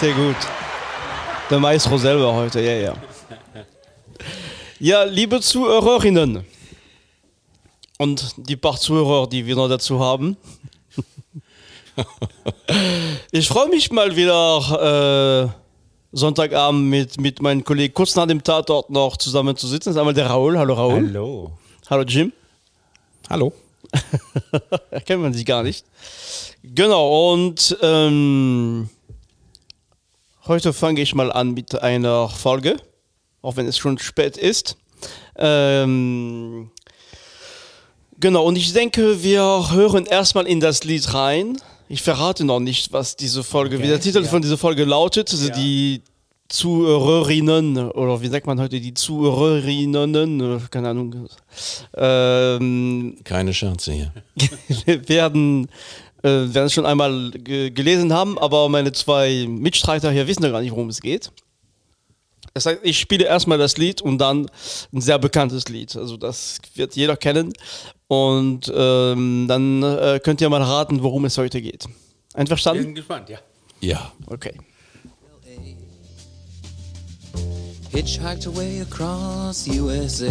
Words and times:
Sehr 0.00 0.14
gut. 0.14 0.36
Der 1.50 1.58
Maestro 1.58 1.98
selber 1.98 2.32
heute, 2.32 2.58
ja, 2.62 2.72
ja. 2.72 2.94
Ja, 4.78 5.02
liebe 5.02 5.42
Zuhörerinnen 5.42 6.42
und 7.98 8.34
die 8.38 8.56
paar 8.56 8.78
Zuhörer, 8.78 9.28
die 9.28 9.44
wir 9.44 9.56
noch 9.56 9.68
dazu 9.68 10.00
haben. 10.00 10.38
Ich 13.30 13.46
freue 13.46 13.68
mich 13.68 13.92
mal 13.92 14.16
wieder 14.16 15.52
äh, 15.52 16.16
Sonntagabend 16.16 16.88
mit, 16.88 17.20
mit 17.20 17.42
meinem 17.42 17.62
Kollegen 17.62 17.92
kurz 17.92 18.16
nach 18.16 18.26
dem 18.26 18.42
Tatort 18.42 18.88
noch 18.88 19.18
zusammen 19.18 19.54
zu 19.54 19.66
sitzen. 19.66 19.90
Das 19.90 19.96
ist 19.96 19.98
einmal 19.98 20.14
der 20.14 20.28
Raoul. 20.30 20.56
Hallo 20.56 20.74
Raoul. 20.74 21.08
Hallo. 21.08 21.52
Hallo 21.90 22.02
Jim. 22.04 22.32
Hallo. 23.28 23.52
Erkennt 24.90 25.22
man 25.22 25.34
sich 25.34 25.44
gar 25.44 25.62
nicht. 25.62 25.84
Genau, 26.62 27.32
und 27.32 27.76
ähm, 27.82 28.88
heute 30.46 30.72
fange 30.72 31.00
ich 31.00 31.14
mal 31.14 31.30
an 31.32 31.52
mit 31.52 31.80
einer 31.82 32.28
Folge, 32.28 32.76
auch 33.42 33.56
wenn 33.56 33.66
es 33.66 33.78
schon 33.78 33.98
spät 33.98 34.36
ist. 34.36 34.76
Ähm, 35.36 36.70
genau, 38.18 38.44
und 38.44 38.56
ich 38.56 38.72
denke, 38.72 39.22
wir 39.22 39.70
hören 39.70 40.06
erstmal 40.06 40.46
in 40.46 40.60
das 40.60 40.84
Lied 40.84 41.12
rein. 41.14 41.56
Ich 41.88 42.02
verrate 42.02 42.44
noch 42.44 42.60
nicht, 42.60 42.92
was 42.92 43.16
diese 43.16 43.42
Folge, 43.42 43.76
Okay, 43.76 43.84
wie 43.84 43.88
der 43.88 44.00
Titel 44.00 44.22
ja. 44.22 44.28
von 44.28 44.42
dieser 44.42 44.58
Folge 44.58 44.84
lautet. 44.84 45.30
Also 45.30 45.48
Ja. 45.48 45.54
die 45.54 46.02
Zuhörerinnen, 46.48 47.78
oder 47.92 48.20
wie 48.22 48.26
sagt 48.28 48.46
man 48.46 48.60
heute, 48.60 48.80
die 48.80 48.92
Zuhörerinnen, 48.92 50.60
keine 50.70 50.88
Ahnung, 50.88 51.28
ähm, 51.96 53.16
Keine 53.22 53.54
Scherze 53.54 53.92
hier. 53.92 54.12
wir 54.84 55.08
werden, 55.08 55.68
äh, 56.22 56.28
werden 56.28 56.66
es 56.66 56.72
schon 56.72 56.86
einmal 56.86 57.30
ge 57.30 57.70
gelesen 57.70 58.12
haben, 58.12 58.38
aber 58.38 58.68
meine 58.68 58.92
zwei 58.92 59.46
Mitstreiter 59.48 60.10
hier 60.10 60.26
wissen 60.26 60.42
ja 60.42 60.50
gar 60.50 60.60
nicht, 60.60 60.72
worum 60.72 60.88
es 60.88 61.00
geht. 61.00 61.30
Das 62.54 62.66
heißt, 62.66 62.80
ich 62.82 62.98
spiele 62.98 63.24
erstmal 63.24 63.58
das 63.58 63.76
Lied 63.76 64.02
und 64.02 64.18
dann 64.18 64.50
ein 64.92 65.00
sehr 65.00 65.18
bekanntes 65.18 65.68
Lied. 65.68 65.94
Also 65.96 66.16
das 66.16 66.58
wird 66.74 66.96
jeder 66.96 67.16
kennen. 67.16 67.52
Und 68.08 68.72
ähm, 68.74 69.46
dann 69.46 69.82
äh, 69.82 70.20
könnt 70.22 70.40
ihr 70.40 70.48
mal 70.48 70.62
raten, 70.62 71.02
worum 71.02 71.24
es 71.26 71.38
heute 71.38 71.62
geht. 71.62 71.86
Wir 71.86 72.40
Einverstanden? 72.40 72.82
sind 72.82 72.94
gespannt, 72.96 73.28
ja. 73.28 73.38
Ja. 73.80 74.12
Okay. 74.26 74.54
Hitchhiked 77.92 78.46
away 78.46 78.82
across 78.82 79.66
USA. 79.68 80.30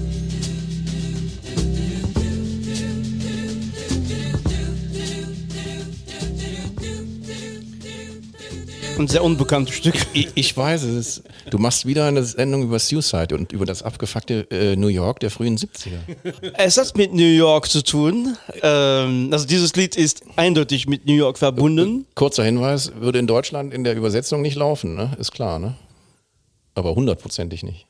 Ein 9.01 9.07
sehr 9.07 9.23
unbekanntes 9.23 9.73
Stück. 9.73 9.95
Ich, 10.13 10.27
ich 10.35 10.55
weiß 10.55 10.83
es. 10.83 11.23
Du 11.49 11.57
machst 11.57 11.87
wieder 11.87 12.05
eine 12.05 12.23
Sendung 12.23 12.61
über 12.61 12.77
Suicide 12.77 13.33
und 13.33 13.51
über 13.51 13.65
das 13.65 13.81
abgefuckte 13.81 14.45
äh, 14.51 14.75
New 14.75 14.89
York 14.89 15.19
der 15.21 15.31
frühen 15.31 15.57
70er. 15.57 15.97
Es 16.53 16.77
hat 16.77 16.95
mit 16.95 17.11
New 17.11 17.23
York 17.23 17.67
zu 17.67 17.83
tun. 17.83 18.37
Ähm, 18.61 19.29
also 19.31 19.47
dieses 19.47 19.75
Lied 19.75 19.97
ist 19.97 20.21
eindeutig 20.35 20.87
mit 20.87 21.07
New 21.07 21.15
York 21.15 21.39
verbunden. 21.39 22.05
Kurzer 22.13 22.43
Hinweis, 22.43 22.91
würde 22.93 23.17
in 23.17 23.25
Deutschland 23.25 23.73
in 23.73 23.83
der 23.83 23.95
Übersetzung 23.95 24.43
nicht 24.43 24.55
laufen, 24.55 24.93
ne? 24.93 25.17
Ist 25.17 25.31
klar, 25.31 25.57
ne? 25.57 25.73
Aber 26.75 26.93
hundertprozentig 26.93 27.63
nicht. 27.63 27.87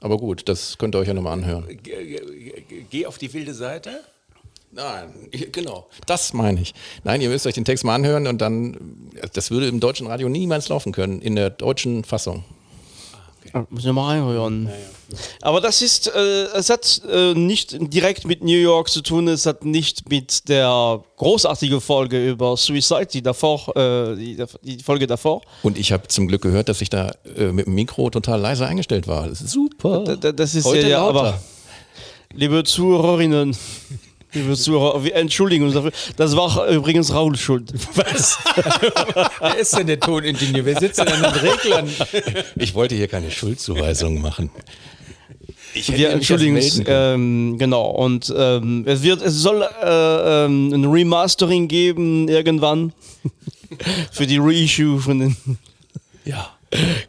Aber 0.00 0.16
gut, 0.18 0.48
das 0.48 0.78
könnt 0.78 0.94
ihr 0.94 1.00
euch 1.00 1.08
ja 1.08 1.14
nochmal 1.14 1.32
anhören. 1.32 1.66
Geh 1.82 3.06
auf 3.06 3.18
die 3.18 3.32
wilde 3.34 3.52
Seite. 3.52 3.98
Nein, 4.76 5.28
genau. 5.52 5.86
Das 6.06 6.32
meine 6.34 6.60
ich. 6.60 6.74
Nein, 7.02 7.20
ihr 7.22 7.30
müsst 7.30 7.46
euch 7.46 7.54
den 7.54 7.64
Text 7.64 7.82
mal 7.84 7.94
anhören 7.94 8.26
und 8.26 8.38
dann, 8.42 8.76
das 9.32 9.50
würde 9.50 9.68
im 9.68 9.80
deutschen 9.80 10.06
Radio 10.06 10.28
niemals 10.28 10.68
laufen 10.68 10.92
können, 10.92 11.20
in 11.22 11.34
der 11.34 11.48
deutschen 11.50 12.04
Fassung. 12.04 12.44
Ah, 13.52 13.64
Muss 13.70 13.84
ich 13.86 13.92
mal 13.92 14.08
reinhören. 14.08 14.68
Aber 15.40 15.60
das 15.60 15.80
ist, 15.80 16.08
äh, 16.08 16.44
es 16.54 16.68
hat 16.68 17.00
äh, 17.10 17.32
nicht 17.32 17.76
direkt 17.94 18.26
mit 18.26 18.42
New 18.42 18.58
York 18.58 18.90
zu 18.90 19.00
tun, 19.02 19.28
es 19.28 19.46
hat 19.46 19.64
nicht 19.64 20.10
mit 20.10 20.48
der 20.48 21.02
großartigen 21.16 21.80
Folge 21.80 22.28
über 22.28 22.56
Suicide, 22.56 23.06
die 23.06 23.22
davor, 23.22 23.74
äh, 23.76 24.16
die, 24.16 24.44
die 24.62 24.82
Folge 24.82 25.06
davor. 25.06 25.42
Und 25.62 25.78
ich 25.78 25.92
habe 25.92 26.08
zum 26.08 26.26
Glück 26.26 26.42
gehört, 26.42 26.68
dass 26.68 26.80
ich 26.82 26.90
da 26.90 27.12
äh, 27.36 27.52
mit 27.52 27.66
dem 27.66 27.74
Mikro 27.76 28.10
total 28.10 28.40
leise 28.40 28.66
eingestellt 28.66 29.06
war. 29.06 29.28
Das 29.28 29.40
ist 29.40 29.52
super. 29.52 30.02
Da- 30.04 30.16
da- 30.16 30.32
Das 30.32 30.54
ist 30.56 30.64
Heute 30.66 30.82
ja, 30.82 30.88
ja 30.88 31.06
aber 31.06 31.40
liebe 32.34 32.64
Zuhörerinnen, 32.64 33.56
liebe 34.36 34.56
Zuhörer, 34.56 35.02
wir 35.02 35.14
entschuldigen 35.14 35.64
uns 35.64 35.74
dafür. 35.74 35.92
Das 36.16 36.36
war 36.36 36.68
übrigens 36.68 37.12
Raul 37.12 37.36
schuld. 37.36 37.72
Was? 37.94 38.38
Wer 39.40 39.58
ist 39.58 39.76
denn 39.76 39.86
der 39.86 39.98
Toningenieur? 39.98 40.64
Wer 40.64 40.78
sitzt 40.78 41.00
denn 41.00 41.08
an 41.08 41.22
den 41.22 41.32
Reglern? 41.50 41.90
Ich 42.56 42.74
wollte 42.74 42.94
hier 42.94 43.08
keine 43.08 43.30
Schuldzuweisung 43.30 44.20
machen. 44.20 44.50
Ich 45.74 45.92
Wir 45.94 46.10
entschuldigen 46.10 46.56
uns, 46.56 46.80
ähm, 46.86 47.56
genau. 47.58 47.90
Und 47.90 48.32
ähm, 48.36 48.84
es 48.86 49.02
wird, 49.02 49.20
es 49.20 49.34
soll 49.34 49.62
äh, 49.62 50.44
ähm, 50.44 50.72
ein 50.72 50.84
Remastering 50.86 51.68
geben 51.68 52.28
irgendwann 52.28 52.92
für 54.12 54.26
die 54.26 54.38
Reissue 54.38 54.98
von 55.00 55.18
den, 55.18 55.36
Ja. 56.24 56.50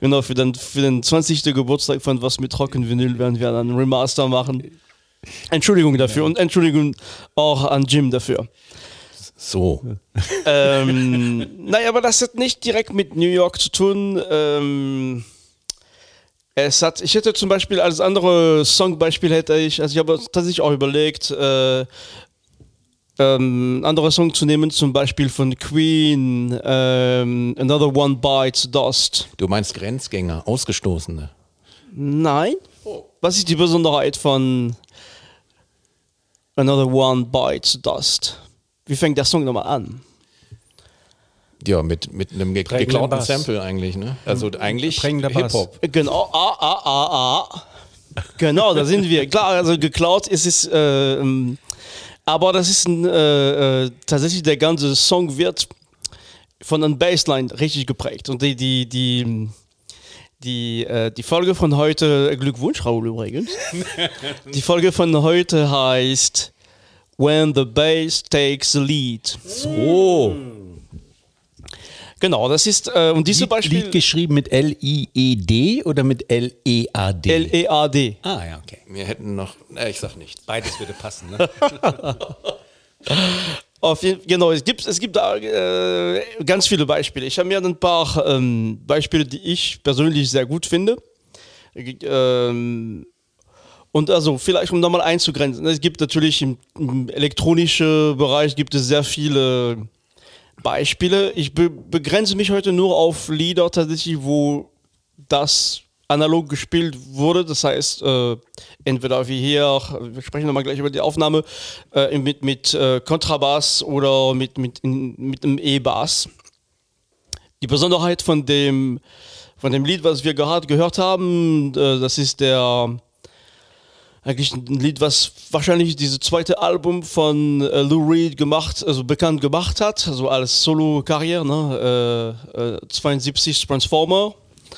genau 0.02 0.22
für 0.22 0.34
den 0.34 0.54
für 0.54 0.82
den 0.82 1.02
20. 1.02 1.44
Geburtstag 1.54 2.02
von 2.02 2.22
was 2.22 2.40
mit 2.40 2.52
Trockenvinyl 2.52 3.18
werden 3.18 3.40
wir 3.40 3.52
dann 3.52 3.70
ein 3.70 3.78
Remaster 3.78 4.28
machen. 4.28 4.64
Entschuldigung 5.52 5.98
dafür 5.98 6.26
und 6.26 6.38
Entschuldigung 6.38 6.96
auch 7.36 7.66
an 7.66 7.84
Jim 7.84 8.12
dafür. 8.12 8.48
So. 9.36 9.84
ähm, 10.46 11.48
naja, 11.66 11.90
aber 11.90 12.02
das 12.02 12.22
hat 12.22 12.36
nicht 12.36 12.66
direkt 12.66 12.94
mit 12.94 13.16
New 13.16 13.28
York 13.28 13.60
zu 13.60 13.70
tun. 13.70 14.22
Ähm, 14.30 15.24
es 16.56 16.82
hat, 16.82 17.02
ich 17.02 17.14
hätte 17.14 17.34
zum 17.34 17.50
Beispiel 17.50 17.80
als 17.80 18.02
andere 18.02 18.66
Songbeispiel 18.66 19.32
hätte 19.32 19.56
ich, 19.58 19.80
also 19.80 19.94
ich 19.94 20.00
habe 20.00 20.20
tatsächlich 20.32 20.62
auch 20.62 20.72
überlegt, 20.72 21.30
äh, 21.30 21.86
ähm, 23.20 23.82
andere 23.84 24.12
Song 24.12 24.34
zu 24.34 24.46
nehmen, 24.46 24.72
zum 24.72 24.94
Beispiel 24.94 25.30
von 25.30 25.56
Queen, 25.56 26.60
ähm, 26.64 27.56
Another 27.60 27.96
One 27.96 28.16
Bites 28.16 28.70
Dust. 28.72 29.28
Du 29.38 29.48
meinst 29.48 29.74
Grenzgänger, 29.76 30.48
Ausgestoßene. 30.48 31.30
Nein. 31.94 32.56
Was 33.22 33.38
ist 33.38 33.50
die 33.50 33.56
Besonderheit 33.56 34.18
von 34.18 34.76
Another 36.58 36.88
One 36.88 37.26
Bites 37.26 37.80
Dust? 37.82 38.40
Wie 38.88 38.96
fängt 38.96 39.18
der 39.18 39.26
Song 39.26 39.44
nochmal 39.44 39.68
an? 39.68 40.02
Ja, 41.66 41.84
mit, 41.84 42.12
mit 42.12 42.32
einem 42.34 42.54
ge 42.56 42.64
Prägender 42.64 42.86
geklauten 42.86 43.10
Bass. 43.12 43.28
Sample 43.28 43.62
eigentlich, 43.62 43.96
ne? 43.96 44.18
Also 44.26 44.50
eigentlich 44.60 44.98
Prägender 44.98 45.30
Bass. 45.30 45.54
Hip-Hop. 45.54 45.80
Genau, 45.92 46.30
ah, 46.34 46.58
ah, 46.60 46.82
ah, 46.84 47.50
ah. 47.52 47.64
Genau, 48.40 48.74
da 48.74 48.86
sind 48.86 49.08
wir. 49.08 49.30
Klar, 49.30 49.50
also 49.50 49.78
geklaut 49.78 50.28
ist 50.28 50.48
es, 50.48 50.68
äh, 50.68 51.20
ähm, 51.20 51.60
aber 52.26 52.54
das 52.54 52.70
ist 52.70 52.88
ein, 52.88 53.06
äh, 53.06 53.84
äh, 53.84 53.92
tatsächlich 54.08 54.42
der 54.42 54.58
ganze 54.58 54.96
Song 54.96 55.38
wird 55.38 55.68
von 56.62 56.84
einem 56.84 56.98
Bassline 56.98 57.52
richtig 57.60 57.86
geprägt. 57.86 58.30
Und 58.30 58.42
die, 58.42 58.56
die, 58.56 58.90
die, 58.90 59.48
die, 60.44 60.86
äh, 60.86 61.12
die 61.12 61.24
Folge 61.24 61.56
von 61.56 61.76
heute, 61.76 62.36
Glückwunsch, 62.38 62.86
Raoul 62.86 63.08
übrigens. 63.08 63.50
die 64.54 64.62
Folge 64.62 64.92
von 64.92 65.16
heute 65.22 65.70
heißt 65.70 66.54
When 67.18 67.54
the 67.56 67.66
Bass 67.66 68.24
Takes 68.24 68.74
the 68.74 68.80
Lead. 68.80 69.38
So. 69.44 70.36
Genau, 72.20 72.50
das 72.50 72.66
ist, 72.66 72.90
äh, 72.94 73.12
und 73.12 73.28
diese 73.28 73.42
Lied, 73.42 73.50
Beispiel. 73.50 73.80
Lied 73.80 73.92
geschrieben 73.92 74.34
mit 74.34 74.52
L-I-E-D 74.52 75.84
oder 75.84 76.04
mit 76.04 76.32
L-E-A-D? 76.32 77.32
L-E-A-D. 77.32 78.18
ah, 78.24 78.44
ja, 78.44 78.58
okay. 78.58 78.80
Wir 78.88 79.06
hätten 79.06 79.36
noch, 79.36 79.56
äh, 79.76 79.90
ich 79.90 80.00
sag 80.00 80.16
nichts. 80.16 80.42
Beides 80.42 80.80
würde 80.80 80.94
passen, 80.94 81.30
ne? 81.30 81.50
Auf 83.88 84.04
jeden, 84.04 84.22
genau, 84.28 84.52
es 84.52 84.64
gibt, 84.66 84.86
es 84.86 85.00
gibt 85.00 85.16
da 85.16 85.38
äh, 85.38 86.22
ganz 86.46 86.68
viele 86.68 86.86
Beispiele. 86.86 87.26
Ich 87.26 87.40
habe 87.40 87.48
mir 87.48 87.58
ein 87.58 87.80
paar 87.80 88.26
ähm, 88.28 88.80
Beispiele, 88.86 89.24
die 89.24 89.38
ich 89.38 89.82
persönlich 89.82 90.30
sehr 90.30 90.46
gut 90.46 90.66
finde. 90.66 90.98
Ähm, 91.74 93.06
und 93.94 94.10
also 94.10 94.38
vielleicht 94.38 94.74
um 94.74 94.82
nochmal 94.82 95.00
einzugrenzen, 95.02 95.66
es 95.68 95.80
gibt 95.80 96.02
natürlich 96.02 96.42
im, 96.42 96.58
im 96.78 97.08
elektronischen 97.08 98.18
Bereich 98.18 98.58
gibt 98.58 98.76
es 98.76 98.88
sehr 98.88 99.06
viele 99.06 99.88
Beispiele. 100.62 101.32
Ich 101.32 101.54
be 101.54 101.70
begrenze 101.70 102.36
mich 102.36 102.52
heute 102.52 102.74
nur 102.74 102.94
auf 102.94 103.30
Lieder 103.30 103.72
tatsächlich, 103.72 104.18
wo 104.22 104.70
das 105.30 105.82
analog 106.08 106.50
gespielt 106.50 106.98
wurde. 107.12 107.46
Das 107.46 107.64
heißt, 107.64 108.02
äh, 108.02 108.38
entweder 108.86 109.28
wie 109.28 109.40
hier, 109.40 109.80
wir 110.02 110.22
sprechen 110.22 110.48
nochmal 110.48 110.64
gleich 110.64 110.80
über 110.80 110.90
die 110.90 111.02
Aufnahme, 111.02 111.44
äh, 111.94 112.18
mit, 112.18 112.44
mit 112.44 112.74
äh, 112.74 113.02
Kontrabass 113.02 113.84
oder 113.84 114.34
mit, 114.34 114.58
mit, 114.58 114.80
in, 114.80 115.16
mit 115.18 115.44
einem 115.44 115.58
E-Bass. 115.58 116.30
Die 117.62 117.68
Besonderheit 117.68 118.22
von 118.22 118.46
dem, 118.46 119.00
von 119.58 119.72
dem 119.72 119.84
Lied, 119.84 120.04
was 120.04 120.24
wir 120.24 120.34
gehört, 120.34 120.68
gehört 120.68 120.98
haben, 120.98 121.74
äh, 121.76 122.00
das 122.00 122.18
ist 122.18 122.40
der 122.40 123.00
eigentlich 124.24 124.52
ein 124.52 124.66
Lied, 124.66 125.00
was 125.00 125.32
wahrscheinlich 125.52 125.96
diese 125.96 126.20
zweite 126.20 126.62
Album 126.62 127.02
von 127.02 127.62
äh, 127.62 127.82
Lou 127.82 128.12
Reed 128.12 128.36
gemacht, 128.36 128.84
also 128.86 129.06
bekannt 129.06 129.40
gemacht 129.40 129.80
hat, 129.80 130.06
also 130.06 130.28
als 130.28 130.64
Solo-Karriere, 130.64 131.46
ne? 131.46 132.36
äh, 132.56 132.76
äh, 132.76 132.80
72 132.90 133.66
Transformer. 133.66 134.36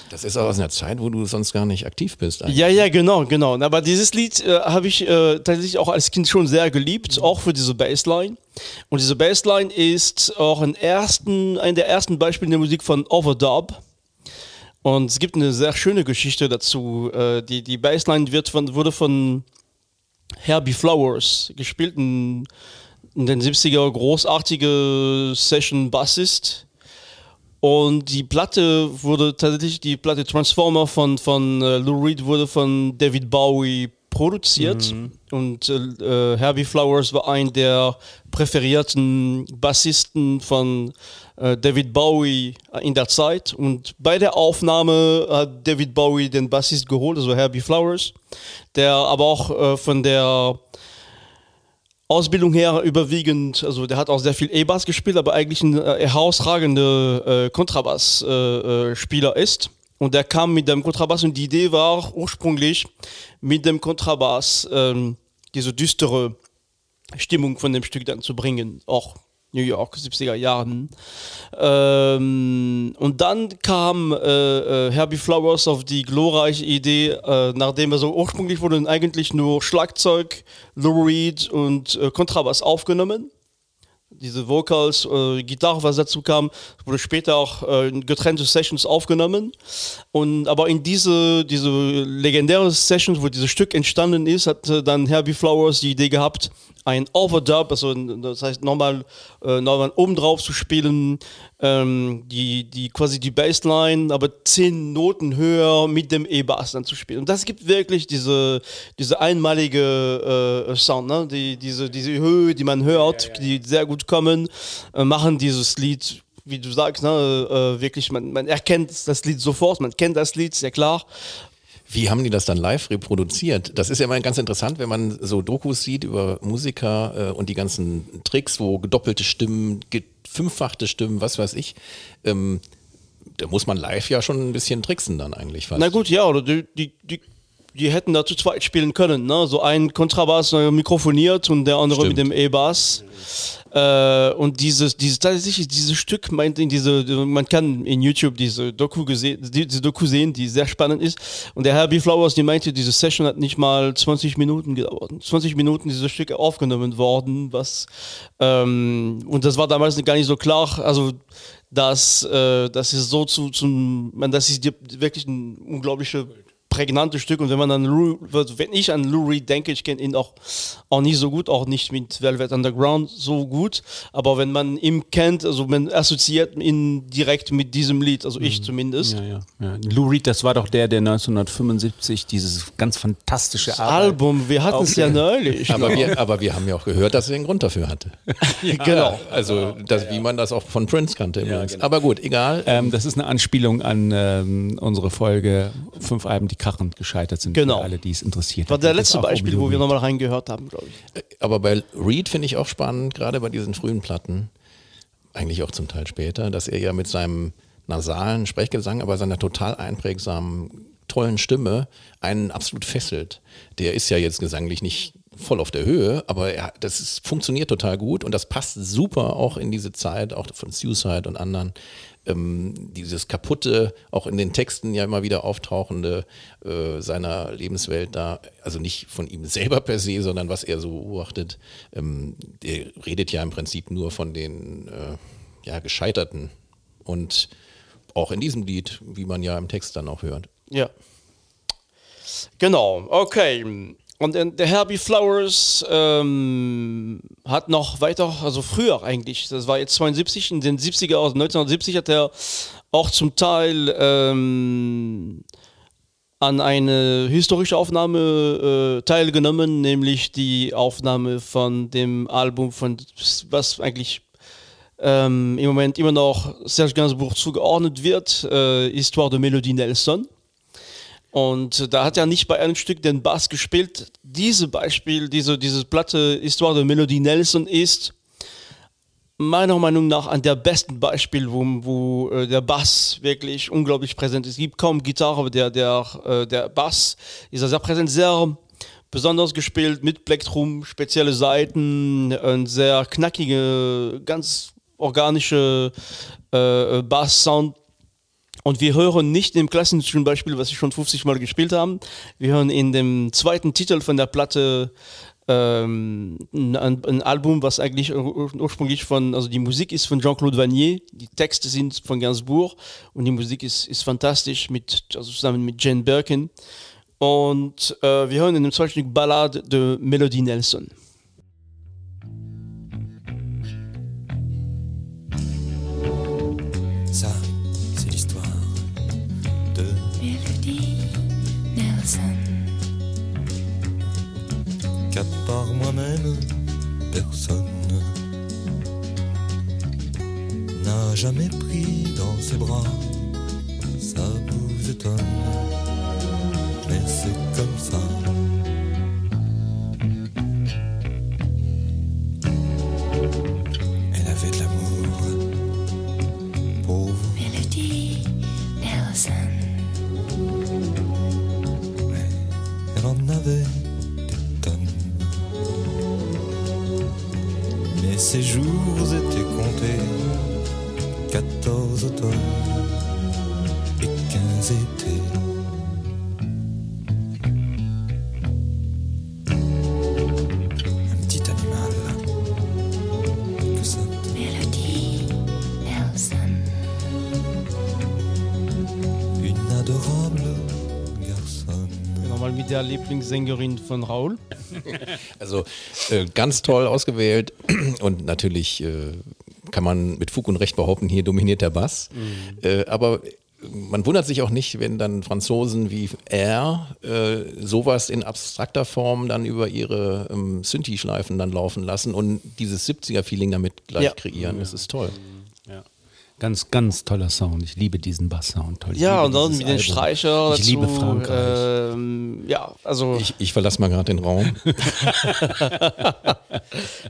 Das 0.10 0.24
ist 0.24 0.38
auch 0.38 0.46
aus 0.46 0.60
einer 0.60 0.70
Zeit, 0.70 1.00
wo 1.00 1.10
du 1.10 1.26
sonst 1.26 1.54
gar 1.54 1.66
nicht 1.66 1.86
aktiv 1.86 2.18
bist. 2.18 2.44
Eigentlich. 2.44 2.58
Ja, 2.58 2.68
ja, 2.68 2.90
genau, 2.90 3.26
genau. 3.26 3.60
Aber 3.60 3.82
dieses 3.82 4.14
Lied 4.14 4.46
äh, 4.46 4.60
habe 4.60 4.88
ich 4.88 5.02
äh, 5.02 5.36
tatsächlich 5.40 5.78
auch 5.78 5.90
als 5.90 6.12
Kind 6.12 6.28
schon 6.28 6.48
sehr 6.48 6.72
geliebt, 6.72 7.22
auch 7.22 7.40
für 7.40 7.54
diese 7.54 7.76
Bassline. 7.76 8.38
Und 8.90 9.02
diese 9.02 9.16
Bassline 9.16 9.72
ist 9.72 10.38
auch 10.38 10.62
ein, 10.62 10.76
ersten, 10.76 11.58
ein 11.58 11.76
der 11.76 11.88
ersten 11.88 12.18
Beispiele 12.20 12.48
in 12.48 12.52
der 12.52 12.60
Musik 12.60 12.84
von 12.84 13.06
Overdub. 13.08 13.82
Und 14.82 15.10
es 15.10 15.20
gibt 15.20 15.36
eine 15.36 15.52
sehr 15.52 15.74
schöne 15.74 16.04
Geschichte 16.04 16.50
dazu. 16.50 17.12
Äh, 17.14 17.44
die, 17.44 17.64
die 17.64 17.78
Bassline 17.78 18.32
wird 18.32 18.50
von, 18.50 18.74
wurde 18.74 18.92
von 18.92 19.44
Herbie 20.38 20.74
Flowers 20.74 21.52
gespielt, 21.56 21.98
ein, 21.98 22.48
in 23.16 23.26
den 23.26 23.42
70er 23.42 23.92
großartige 23.92 25.34
Session-Bassist. 25.36 26.66
Und 27.62 28.06
die 28.06 28.24
Platte 28.24 28.90
wurde 29.04 29.36
tatsächlich, 29.36 29.82
die 29.82 29.98
Platte 29.98 30.24
Transformer 30.24 30.88
von, 30.88 31.18
von 31.18 31.62
äh, 31.62 31.78
Lou 31.78 32.04
Reed 32.04 32.24
wurde 32.24 32.48
von 32.48 32.98
David 32.98 33.30
Bowie 33.30 33.90
produziert. 34.10 34.94
Und 35.32 35.70
äh, 35.70 36.38
Herbie 36.38 36.66
Flowers 36.66 37.14
war 37.14 37.28
ein 37.28 37.52
der 37.54 37.96
präferierten 38.32 39.46
Bassisten 39.54 40.42
von 40.42 40.94
äh, 41.36 41.58
David 41.58 41.94
Bowie 41.94 42.56
in 42.82 42.94
der 42.94 43.08
Zeit. 43.08 43.54
Und 43.54 43.94
bei 44.00 44.18
der 44.18 44.36
Aufnahme 44.36 45.28
hat 45.30 45.68
David 45.68 45.94
Bowie 45.94 46.30
den 46.30 46.50
Bassist 46.50 46.88
geholt, 46.88 47.18
also 47.18 47.36
Herbie 47.36 47.62
Flowers, 47.62 48.14
der 48.76 48.94
aber 48.94 49.26
auch 49.26 49.74
äh, 49.74 49.78
von 49.78 50.02
der 50.02 50.58
Ausbildung 52.12 52.54
her 52.54 52.82
überwiegend, 52.82 53.64
also 53.64 53.86
der 53.86 53.96
hat 53.96 54.10
auch 54.10 54.18
sehr 54.18 54.34
viel 54.34 54.50
E-Bass 54.52 54.86
gespielt, 54.86 55.16
aber 55.16 55.34
eigentlich 55.34 55.62
ein 55.62 55.78
äh, 55.78 56.08
herausragender 56.08 57.46
äh, 57.46 57.50
Kontrabass-Spieler 57.52 59.36
äh, 59.36 59.40
äh, 59.40 59.44
ist. 59.44 59.70
Und 60.00 60.16
der 60.16 60.24
kam 60.24 60.56
mit 60.56 60.68
dem 60.68 60.82
Kontrabass 60.82 61.24
und 61.24 61.38
die 61.38 61.44
Idee 61.44 61.72
war 61.72 62.16
ursprünglich 62.16 62.88
mit 63.42 63.64
dem 63.64 63.80
Kontrabass 63.80 64.68
ähm, 64.72 65.18
diese 65.54 65.72
düstere 65.72 66.36
Stimmung 67.16 67.60
von 67.60 67.74
dem 67.74 67.84
Stück 67.84 68.06
dann 68.06 68.22
zu 68.22 68.36
bringen, 68.36 68.82
auch 68.88 69.16
New 69.52 69.62
York, 69.62 69.96
70er 69.96 70.36
Jahren. 70.36 70.90
Ähm, 71.58 72.94
und 73.00 73.22
dann 73.22 73.50
kam 73.62 74.12
äh, 74.12 74.18
äh, 74.18 74.92
Herbie 74.92 75.18
Flowers 75.18 75.68
auf 75.68 75.84
die 75.84 76.04
glorreiche 76.04 76.66
Idee, 76.66 77.10
äh, 77.10 77.54
nachdem 77.56 77.92
er 77.92 77.98
so 77.98 78.14
ursprünglich 78.14 78.62
wurden 78.62 78.88
eigentlich 78.88 79.34
nur 79.34 79.62
Schlagzeug, 79.64 80.44
Lou 80.76 81.04
Reed 81.04 81.50
und 81.50 81.96
äh, 81.96 82.12
Kontrabass 82.12 82.62
aufgenommen. 82.62 83.32
Diese 84.12 84.48
Vocals, 84.48 85.06
äh, 85.06 85.44
Gitarre, 85.44 85.82
was 85.82 85.96
dazu 85.96 86.22
kam, 86.22 86.52
wurde 86.84 87.00
später 87.00 87.36
auch 87.36 87.64
äh, 87.68 87.88
in 87.88 88.06
getrennte 88.06 88.44
Sessions 88.44 88.86
aufgenommen. 88.86 89.52
Und 90.12 90.48
aber 90.48 90.68
in 90.68 90.84
diese, 90.84 91.46
diese 91.46 91.70
legendäre 91.70 92.70
Session, 92.72 93.22
wo 93.22 93.30
dieses 93.30 93.50
Stück 93.50 93.74
entstanden 93.74 94.28
ist, 94.28 94.48
hat 94.48 94.70
dann 94.86 95.06
Herbie 95.06 95.34
Flowers 95.34 95.80
die 95.80 95.92
Idee 95.92 96.10
gehabt, 96.10 96.50
ein 96.90 97.06
Overdub, 97.14 97.72
also 97.72 97.94
das 97.94 98.42
heißt 98.42 98.64
nochmal 98.64 99.06
äh, 99.44 99.62
nochmal 99.62 99.92
oben 99.96 100.16
drauf 100.16 100.42
zu 100.42 100.54
spielen, 100.54 101.20
ähm, 101.62 102.24
die, 102.28 102.64
die 102.64 102.90
quasi 102.90 103.20
die 103.20 103.32
Bassline, 103.32 104.14
aber 104.14 104.44
zehn 104.44 104.94
Noten 104.94 105.36
höher 105.36 105.88
mit 105.88 106.12
dem 106.12 106.26
E-Bass 106.26 106.72
dann 106.72 106.86
zu 106.86 106.96
spielen. 106.96 107.22
Und 107.22 107.30
das 107.30 107.46
gibt 107.46 107.68
wirklich 107.68 108.08
diese, 108.08 108.62
diese 108.98 109.20
einmalige 109.22 110.66
äh, 110.68 110.76
Sound, 110.76 111.08
ne? 111.08 111.28
die, 111.28 111.58
diese, 111.58 111.90
diese 111.90 112.12
Höhe, 112.12 112.56
die 112.56 112.64
man 112.64 112.84
hört, 112.84 113.32
die 113.42 113.62
sehr 113.64 113.86
gut 113.86 114.08
kommen, 114.08 114.48
äh, 114.94 115.04
machen 115.04 115.38
dieses 115.38 115.78
Lied 115.78 116.24
wie 116.46 116.58
du 116.58 116.72
sagst, 116.72 117.04
ne, 117.04 117.10
äh, 117.10 117.80
wirklich, 117.80 118.12
man, 118.12 118.32
man 118.32 118.48
erkennt 118.48 118.90
das 119.08 119.24
Lied 119.24 119.40
sofort, 119.40 119.82
man 119.82 119.96
kennt 119.96 120.18
das 120.18 120.34
Lied, 120.34 120.56
sehr 120.56 120.72
klar. 120.72 121.06
Wie 121.92 122.12
haben 122.12 122.24
die 122.24 122.30
das 122.30 122.46
dann 122.46 122.58
live 122.58 122.92
reproduziert? 122.92 123.72
Das 123.80 123.90
ist 123.90 123.98
ja 123.98 124.06
immer 124.06 124.20
ganz 124.20 124.38
interessant, 124.38 124.78
wenn 124.78 124.90
man 124.90 125.18
so 125.22 125.42
Dokus 125.42 125.82
sieht 125.82 126.04
über 126.04 126.38
Musiker 126.42 127.30
äh, 127.30 127.32
und 127.32 127.50
die 127.50 127.56
ganzen 127.56 128.22
Tricks, 128.24 128.60
wo 128.60 128.78
gedoppelte 128.78 129.24
Stimmen, 129.24 129.80
gefünffachte 129.90 130.88
Stimmen, 130.88 131.20
was 131.20 131.40
weiß 131.40 131.56
ich. 131.56 131.74
Ähm, 132.24 132.60
da 133.38 133.48
muss 133.48 133.66
man 133.66 133.78
live 133.78 134.08
ja 134.12 134.22
schon 134.22 134.50
ein 134.50 134.54
bisschen 134.54 134.84
tricksen 134.84 135.18
dann 135.18 135.34
eigentlich 135.34 135.66
fast. 135.66 135.80
Na 135.80 135.90
gut, 135.90 136.10
ja, 136.10 136.26
oder 136.26 136.44
die, 136.44 136.66
die, 136.76 136.94
die, 137.02 137.22
die 137.80 137.92
hätten 137.92 138.14
da 138.14 138.26
zu 138.26 138.36
zweit 138.36 138.64
spielen 138.64 138.94
können. 138.94 139.26
Ne? 139.26 139.48
So 139.48 139.62
ein 139.62 139.94
Kontrabass 139.94 140.52
mikrofoniert 140.52 141.50
und 141.50 141.66
der 141.66 141.78
andere 141.78 142.02
Stimmt. 142.02 142.18
mit 142.18 142.26
dem 142.26 142.32
E-Bass. 142.32 143.04
Äh, 143.72 144.32
und 144.34 144.60
dieses, 144.60 144.98
dieses, 144.98 145.20
tatsächlich 145.20 145.68
dieses 145.68 145.96
Stück 145.96 146.32
meint 146.32 146.58
in 146.58 146.70
diese, 146.70 147.04
man 147.26 147.46
kann 147.46 147.86
in 147.86 148.02
YouTube 148.02 148.36
diese 148.36 148.74
Doku 148.74 149.06
gesehen, 149.06 149.40
diese 149.42 149.82
Doku 149.82 150.06
sehen, 150.06 150.34
die 150.34 150.48
sehr 150.48 150.68
spannend 150.68 151.02
ist. 151.02 151.20
Und 151.54 151.66
der 151.66 151.76
Herbie 151.76 152.00
Flowers, 152.00 152.34
die 152.34 152.44
meinte, 152.44 152.74
diese 152.74 152.92
Session 152.92 153.28
hat 153.28 153.38
nicht 153.38 153.58
mal 153.58 153.94
20 153.94 154.38
Minuten 154.38 154.74
gedauert. 154.74 155.12
20 155.22 155.56
Minuten 155.56 155.90
dieses 155.90 156.12
Stück 156.12 156.32
aufgenommen 156.32 156.98
worden, 156.98 157.54
was 157.54 157.86
ähm, 158.40 159.24
und 159.28 159.46
das 159.46 159.58
war 159.58 159.68
damals 159.68 160.04
gar 160.04 160.16
nicht 160.16 160.26
so 160.28 160.36
klar. 160.36 160.80
Also 160.80 161.12
dass 161.72 162.24
äh, 162.24 162.70
das 162.70 162.94
ist 162.94 163.10
so 163.10 163.26
zu, 163.26 163.50
zum, 163.50 164.12
man, 164.16 164.32
das 164.32 164.50
ist 164.50 164.64
wirklich 165.00 165.28
ein 165.28 165.58
unglaublicher 165.58 166.26
prägnantes 166.70 167.22
Stück 167.22 167.42
und 167.42 167.50
wenn 167.50 167.58
man 167.58 167.72
an 167.72 167.86
Lou, 167.86 168.20
also 168.32 168.60
wenn 168.60 168.72
ich 168.74 168.92
an 168.92 169.04
Lou 169.04 169.28
Reed 169.28 169.50
denke, 169.50 169.72
ich 169.72 169.84
kenne 169.84 170.02
ihn 170.02 170.16
auch, 170.16 170.34
auch 170.90 171.02
nicht 171.02 171.18
so 171.18 171.32
gut, 171.32 171.50
auch 171.50 171.66
nicht 171.66 171.92
mit 171.92 172.22
Velvet 172.22 172.52
Underground 172.52 173.10
so 173.10 173.48
gut, 173.48 173.82
aber 174.14 174.38
wenn 174.38 174.52
man 174.52 174.78
ihn 174.78 175.10
kennt, 175.12 175.44
also 175.46 175.66
man 175.66 175.92
assoziiert 175.92 176.56
ihn 176.56 177.10
direkt 177.10 177.52
mit 177.52 177.74
diesem 177.74 178.02
Lied, 178.02 178.26
also 178.26 178.40
ich 178.40 178.64
zumindest. 178.64 179.14
Ja, 179.14 179.24
ja, 179.24 179.40
ja. 179.60 179.78
Lou 179.92 180.10
Reed, 180.10 180.28
das 180.28 180.44
war 180.44 180.54
doch 180.54 180.70
der, 180.70 180.88
der 180.88 181.00
1975 181.00 182.26
dieses 182.28 182.78
ganz 182.78 182.98
fantastische 182.98 183.80
Album, 183.80 184.48
wir 184.48 184.64
hatten 184.64 184.84
es 184.84 184.96
ja 184.96 185.10
neulich. 185.10 185.70
aber, 185.74 185.90
wir, 185.90 186.20
aber 186.20 186.40
wir 186.40 186.54
haben 186.54 186.68
ja 186.68 186.76
auch 186.76 186.86
gehört, 186.86 187.14
dass 187.14 187.30
er 187.30 187.36
einen 187.36 187.46
Grund 187.46 187.64
dafür 187.64 187.88
hatte. 187.88 188.12
genau. 188.62 189.20
Also, 189.32 189.76
das, 189.88 190.10
wie 190.12 190.20
man 190.20 190.38
das 190.38 190.52
auch 190.52 190.64
von 190.64 190.86
Prince 190.86 191.16
kannte 191.16 191.42
übrigens. 191.42 191.82
Aber 191.82 192.00
gut, 192.00 192.20
egal. 192.20 192.64
Ähm, 192.68 192.92
das 192.92 193.06
ist 193.06 193.18
eine 193.18 193.26
Anspielung 193.28 193.82
an 193.82 194.12
ähm, 194.14 194.78
unsere 194.80 195.10
Folge 195.10 195.72
Fünf 196.00 196.26
Alben, 196.26 196.48
die 196.48 196.59
krachend 196.60 196.96
gescheitert 196.96 197.42
sind. 197.42 197.54
Genau. 197.54 197.78
Für 197.78 197.84
alle, 197.84 197.98
die 197.98 198.12
es 198.12 198.22
interessiert. 198.22 198.70
War 198.70 198.78
der 198.78 198.94
letzte 198.94 199.18
um 199.18 199.24
Beispiel, 199.24 199.58
wo 199.58 199.72
wir 199.72 199.80
nochmal 199.80 199.98
reingehört 199.98 200.50
haben, 200.50 200.70
glaube 200.70 200.86
ich. 200.88 201.42
Aber 201.42 201.60
bei 201.60 201.82
Reed 201.96 202.30
finde 202.30 202.46
ich 202.46 202.58
auch 202.58 202.68
spannend, 202.68 203.16
gerade 203.16 203.40
bei 203.40 203.50
diesen 203.50 203.74
frühen 203.74 204.02
Platten, 204.02 204.50
eigentlich 205.34 205.64
auch 205.64 205.72
zum 205.72 205.88
Teil 205.88 206.06
später, 206.06 206.52
dass 206.52 206.68
er 206.68 206.80
ja 206.80 206.94
mit 206.94 207.08
seinem 207.08 207.54
nasalen 207.88 208.46
Sprechgesang, 208.46 209.02
aber 209.02 209.18
seiner 209.18 209.40
total 209.40 209.76
einprägsamen, 209.76 210.86
tollen 211.08 211.38
Stimme 211.38 211.88
einen 212.22 212.52
absolut 212.52 212.86
fesselt. 212.86 213.42
Der 213.80 213.94
ist 213.96 214.10
ja 214.10 214.18
jetzt 214.18 214.40
gesanglich 214.40 214.82
nicht 214.82 215.14
voll 215.36 215.60
auf 215.60 215.72
der 215.72 215.86
Höhe, 215.86 216.24
aber 216.28 216.54
er, 216.54 216.74
das 216.80 217.00
ist, 217.00 217.28
funktioniert 217.28 217.70
total 217.70 217.98
gut 217.98 218.24
und 218.24 218.34
das 218.34 218.48
passt 218.48 218.76
super 218.76 219.36
auch 219.36 219.58
in 219.58 219.72
diese 219.72 219.92
Zeit, 219.92 220.34
auch 220.34 220.48
von 220.54 220.72
Suicide 220.72 221.28
und 221.28 221.38
anderen. 221.38 221.74
Ähm, 222.30 222.94
dieses 222.94 223.28
kaputte, 223.28 223.94
auch 224.12 224.28
in 224.28 224.38
den 224.38 224.54
Texten 224.54 224.94
ja 224.94 225.04
immer 225.04 225.24
wieder 225.24 225.44
auftauchende 225.44 226.26
äh, 226.64 227.02
seiner 227.02 227.52
Lebenswelt 227.52 228.16
da, 228.16 228.40
also 228.62 228.80
nicht 228.80 229.08
von 229.08 229.28
ihm 229.28 229.46
selber 229.46 229.82
per 229.82 230.00
se, 230.00 230.22
sondern 230.22 230.48
was 230.48 230.64
er 230.64 230.80
so 230.80 230.90
beobachtet. 230.90 231.60
Ähm, 231.94 232.36
der 232.64 232.88
redet 233.06 233.32
ja 233.32 233.44
im 233.44 233.50
Prinzip 233.50 233.92
nur 233.92 234.12
von 234.12 234.34
den 234.34 234.88
äh, 234.88 235.18
ja, 235.64 235.80
gescheiterten 235.80 236.50
Und 237.04 237.50
auch 238.14 238.32
in 238.32 238.40
diesem 238.40 238.64
Lied, 238.64 239.00
wie 239.02 239.26
man 239.26 239.44
ja 239.44 239.58
im 239.58 239.68
Text 239.68 239.96
dann 239.96 240.08
auch 240.08 240.22
hört. 240.22 240.50
Ja. 240.70 240.90
Genau, 242.60 243.08
okay. 243.10 243.96
Und 244.22 244.34
der 244.34 244.68
Herbie 244.68 244.98
Flowers 244.98 245.86
ähm, 245.90 247.22
hat 247.46 247.70
noch 247.70 248.02
weiter, 248.02 248.36
also 248.44 248.62
früher 248.62 249.02
eigentlich, 249.02 249.48
das 249.48 249.66
war 249.66 249.80
jetzt 249.80 249.96
72, 249.96 250.52
in 250.52 250.60
den 250.60 250.78
70er, 250.78 251.16
also 251.16 251.36
1970 251.36 251.96
hat 251.96 252.10
er 252.10 252.30
auch 252.92 253.10
zum 253.12 253.38
Teil 253.38 253.96
ähm, 253.98 255.46
an 256.40 256.60
eine 256.60 257.28
historische 257.30 257.78
Aufnahme 257.78 258.98
äh, 259.00 259.02
teilgenommen, 259.04 259.80
nämlich 259.80 260.34
die 260.34 260.74
Aufnahme 260.74 261.40
von 261.40 261.90
dem 261.90 262.30
Album 262.30 262.74
von, 262.74 262.98
was 263.50 263.80
eigentlich 263.80 264.22
ähm, 265.00 265.58
im 265.58 265.68
Moment 265.68 265.98
immer 265.98 266.12
noch 266.12 266.56
Serge 266.66 266.94
Gainsbourg 266.94 267.38
zugeordnet 267.38 268.04
wird, 268.04 268.44
äh, 268.52 268.90
Histoire 268.90 269.30
de 269.30 269.40
Melody 269.40 269.72
Nelson. 269.72 270.28
Und 271.32 271.94
da 271.94 272.06
hat 272.06 272.18
er 272.18 272.26
nicht 272.26 272.48
bei 272.48 272.60
einem 272.60 272.76
Stück 272.76 273.02
den 273.02 273.22
Bass 273.22 273.50
gespielt. 273.50 274.12
Diese 274.24 274.68
Beispiel, 274.68 275.30
diese, 275.30 275.58
diese 275.58 275.86
Platte 275.86 276.40
Histoire 276.42 276.74
de 276.74 276.84
Melody 276.84 277.20
Nelson 277.20 277.68
ist 277.68 278.14
meiner 279.38 279.80
Meinung 279.80 280.08
nach 280.08 280.28
ein 280.28 280.42
der 280.42 280.56
besten 280.56 281.00
Beispiele, 281.00 281.52
wo, 281.52 281.64
wo 281.82 282.30
äh, 282.30 282.48
der 282.48 282.62
Bass 282.62 283.20
wirklich 283.22 283.72
unglaublich 283.72 284.16
präsent 284.16 284.46
ist. 284.46 284.54
Es 284.54 284.58
gibt 284.58 284.78
kaum 284.78 285.02
Gitarre, 285.02 285.40
aber 285.40 285.50
der, 285.50 285.70
der, 285.70 286.06
äh, 286.26 286.46
der 286.46 286.68
Bass 286.68 287.16
ist 287.50 287.62
sehr 287.62 287.80
präsent, 287.80 288.10
sehr 288.10 288.58
besonders 289.12 289.54
gespielt 289.54 290.04
mit 290.04 290.26
Plektrum, 290.26 290.84
spezielle 290.84 291.34
Seiten, 291.34 292.34
ein 292.34 292.68
sehr 292.68 293.06
knackige, 293.06 294.22
ganz 294.26 294.74
organische 294.98 295.92
äh, 296.52 297.02
Bass-Sound 297.02 297.76
und 298.64 298.82
wir 298.82 298.94
hören 298.94 299.32
nicht 299.32 299.56
im 299.56 299.70
klassischen 299.70 300.24
Beispiel, 300.24 300.58
was 300.58 300.70
ich 300.70 300.78
schon 300.78 300.92
50 300.92 301.26
Mal 301.26 301.40
gespielt 301.40 301.72
habe. 301.72 302.00
Wir 302.38 302.54
hören 302.54 302.70
in 302.70 302.92
dem 302.92 303.32
zweiten 303.32 303.74
Titel 303.74 304.02
von 304.02 304.18
der 304.18 304.26
Platte 304.26 304.92
ähm, 305.48 306.38
ein, 306.54 306.76
ein, 306.76 307.22
Album, 307.24 307.64
was 307.64 307.80
eigentlich 307.80 308.14
ursprünglich 308.14 309.04
von, 309.04 309.34
also 309.34 309.48
die 309.48 309.60
Musik 309.60 309.92
ist 309.92 310.06
von 310.06 310.20
Jean-Claude 310.20 310.58
Vanier, 310.58 311.00
die 311.12 311.28
Texte 311.28 311.70
sind 311.70 312.02
von 312.06 312.20
Gainsbourg 312.20 312.76
und 313.14 313.26
die 313.26 313.32
Musik 313.32 313.64
ist, 313.64 313.88
ist 313.88 314.04
fantastisch 314.04 314.70
mit, 314.70 315.04
also 315.16 315.32
zusammen 315.32 315.66
mit 315.66 315.84
Jane 315.84 316.04
Birkin. 316.04 316.50
Und 317.18 317.98
äh, 318.02 318.30
wir 318.30 318.42
hören 318.42 318.56
in 318.56 318.64
dem 318.64 318.72
zweiten 318.72 319.12
Ballade 319.12 319.64
de 319.64 319.98
Melody 320.00 320.42
Nelson. 320.42 320.88
N'a 341.10 341.16
jamais 341.16 341.50
pris 341.50 342.04
dans 342.16 342.40
ses 342.40 342.58
bras. 342.58 342.84
Ça 344.00 344.22
vous 344.48 344.90
étonne, 344.92 345.18
mais 346.88 347.02
c'est 347.08 347.34
comme 347.56 347.78
ça. 347.78 348.49
Lieblingssängerin 393.30 393.78
von 393.78 394.04
Raoul. 394.04 394.38
Also 395.40 395.64
äh, 396.10 396.26
ganz 396.34 396.62
toll 396.62 396.86
ausgewählt 396.86 397.54
und 398.02 398.26
natürlich 398.26 398.84
äh, 398.84 399.14
kann 399.72 399.84
man 399.84 400.18
mit 400.18 400.32
Fug 400.32 400.48
und 400.48 400.58
Recht 400.58 400.76
behaupten, 400.76 401.08
hier 401.08 401.24
dominiert 401.24 401.62
der 401.62 401.70
Bass. 401.70 402.10
Mhm. 402.14 402.58
Äh, 402.62 402.86
aber 402.86 403.22
man 403.62 404.06
wundert 404.06 404.26
sich 404.26 404.42
auch 404.42 404.50
nicht, 404.50 404.80
wenn 404.80 404.98
dann 404.98 405.24
Franzosen 405.24 405.92
wie 405.92 406.10
R 406.26 406.96
äh, 407.04 407.66
sowas 407.66 408.10
in 408.10 408.24
abstrakter 408.24 408.86
Form 408.86 409.28
dann 409.28 409.46
über 409.46 409.68
ihre 409.68 410.28
ähm, 410.32 410.64
Synthi-Schleifen 410.64 411.38
dann 411.38 411.52
laufen 411.52 411.84
lassen 411.84 412.14
und 412.14 412.42
dieses 412.60 412.88
70er-Feeling 412.88 413.52
damit 413.52 413.88
gleich 413.88 414.06
ja. 414.06 414.12
kreieren. 414.12 414.60
Das 414.60 414.74
ist 414.74 414.90
toll. 414.90 415.10
Ganz, 416.40 416.72
ganz 416.72 417.04
toller 417.04 417.30
Sound. 417.30 417.64
Ich 417.64 417.76
liebe 417.76 418.00
diesen 418.00 418.30
Bass-Sound. 418.30 418.86
Ja, 418.94 419.24
und 419.24 419.36
dann 419.36 419.58
mit 419.58 419.68
den 419.68 419.78
Streicher. 419.78 420.54
Ich 420.54 420.62
dazu, 420.62 420.72
liebe 420.72 420.88
Frankreich. 420.88 421.94
Ähm, 421.94 422.46
ja, 422.48 422.74
also. 422.86 423.18
Ich, 423.20 423.36
ich 423.40 423.52
verlasse 423.52 423.82
mal 423.82 423.90
gerade 423.90 424.06
den 424.06 424.20
Raum. 424.20 424.56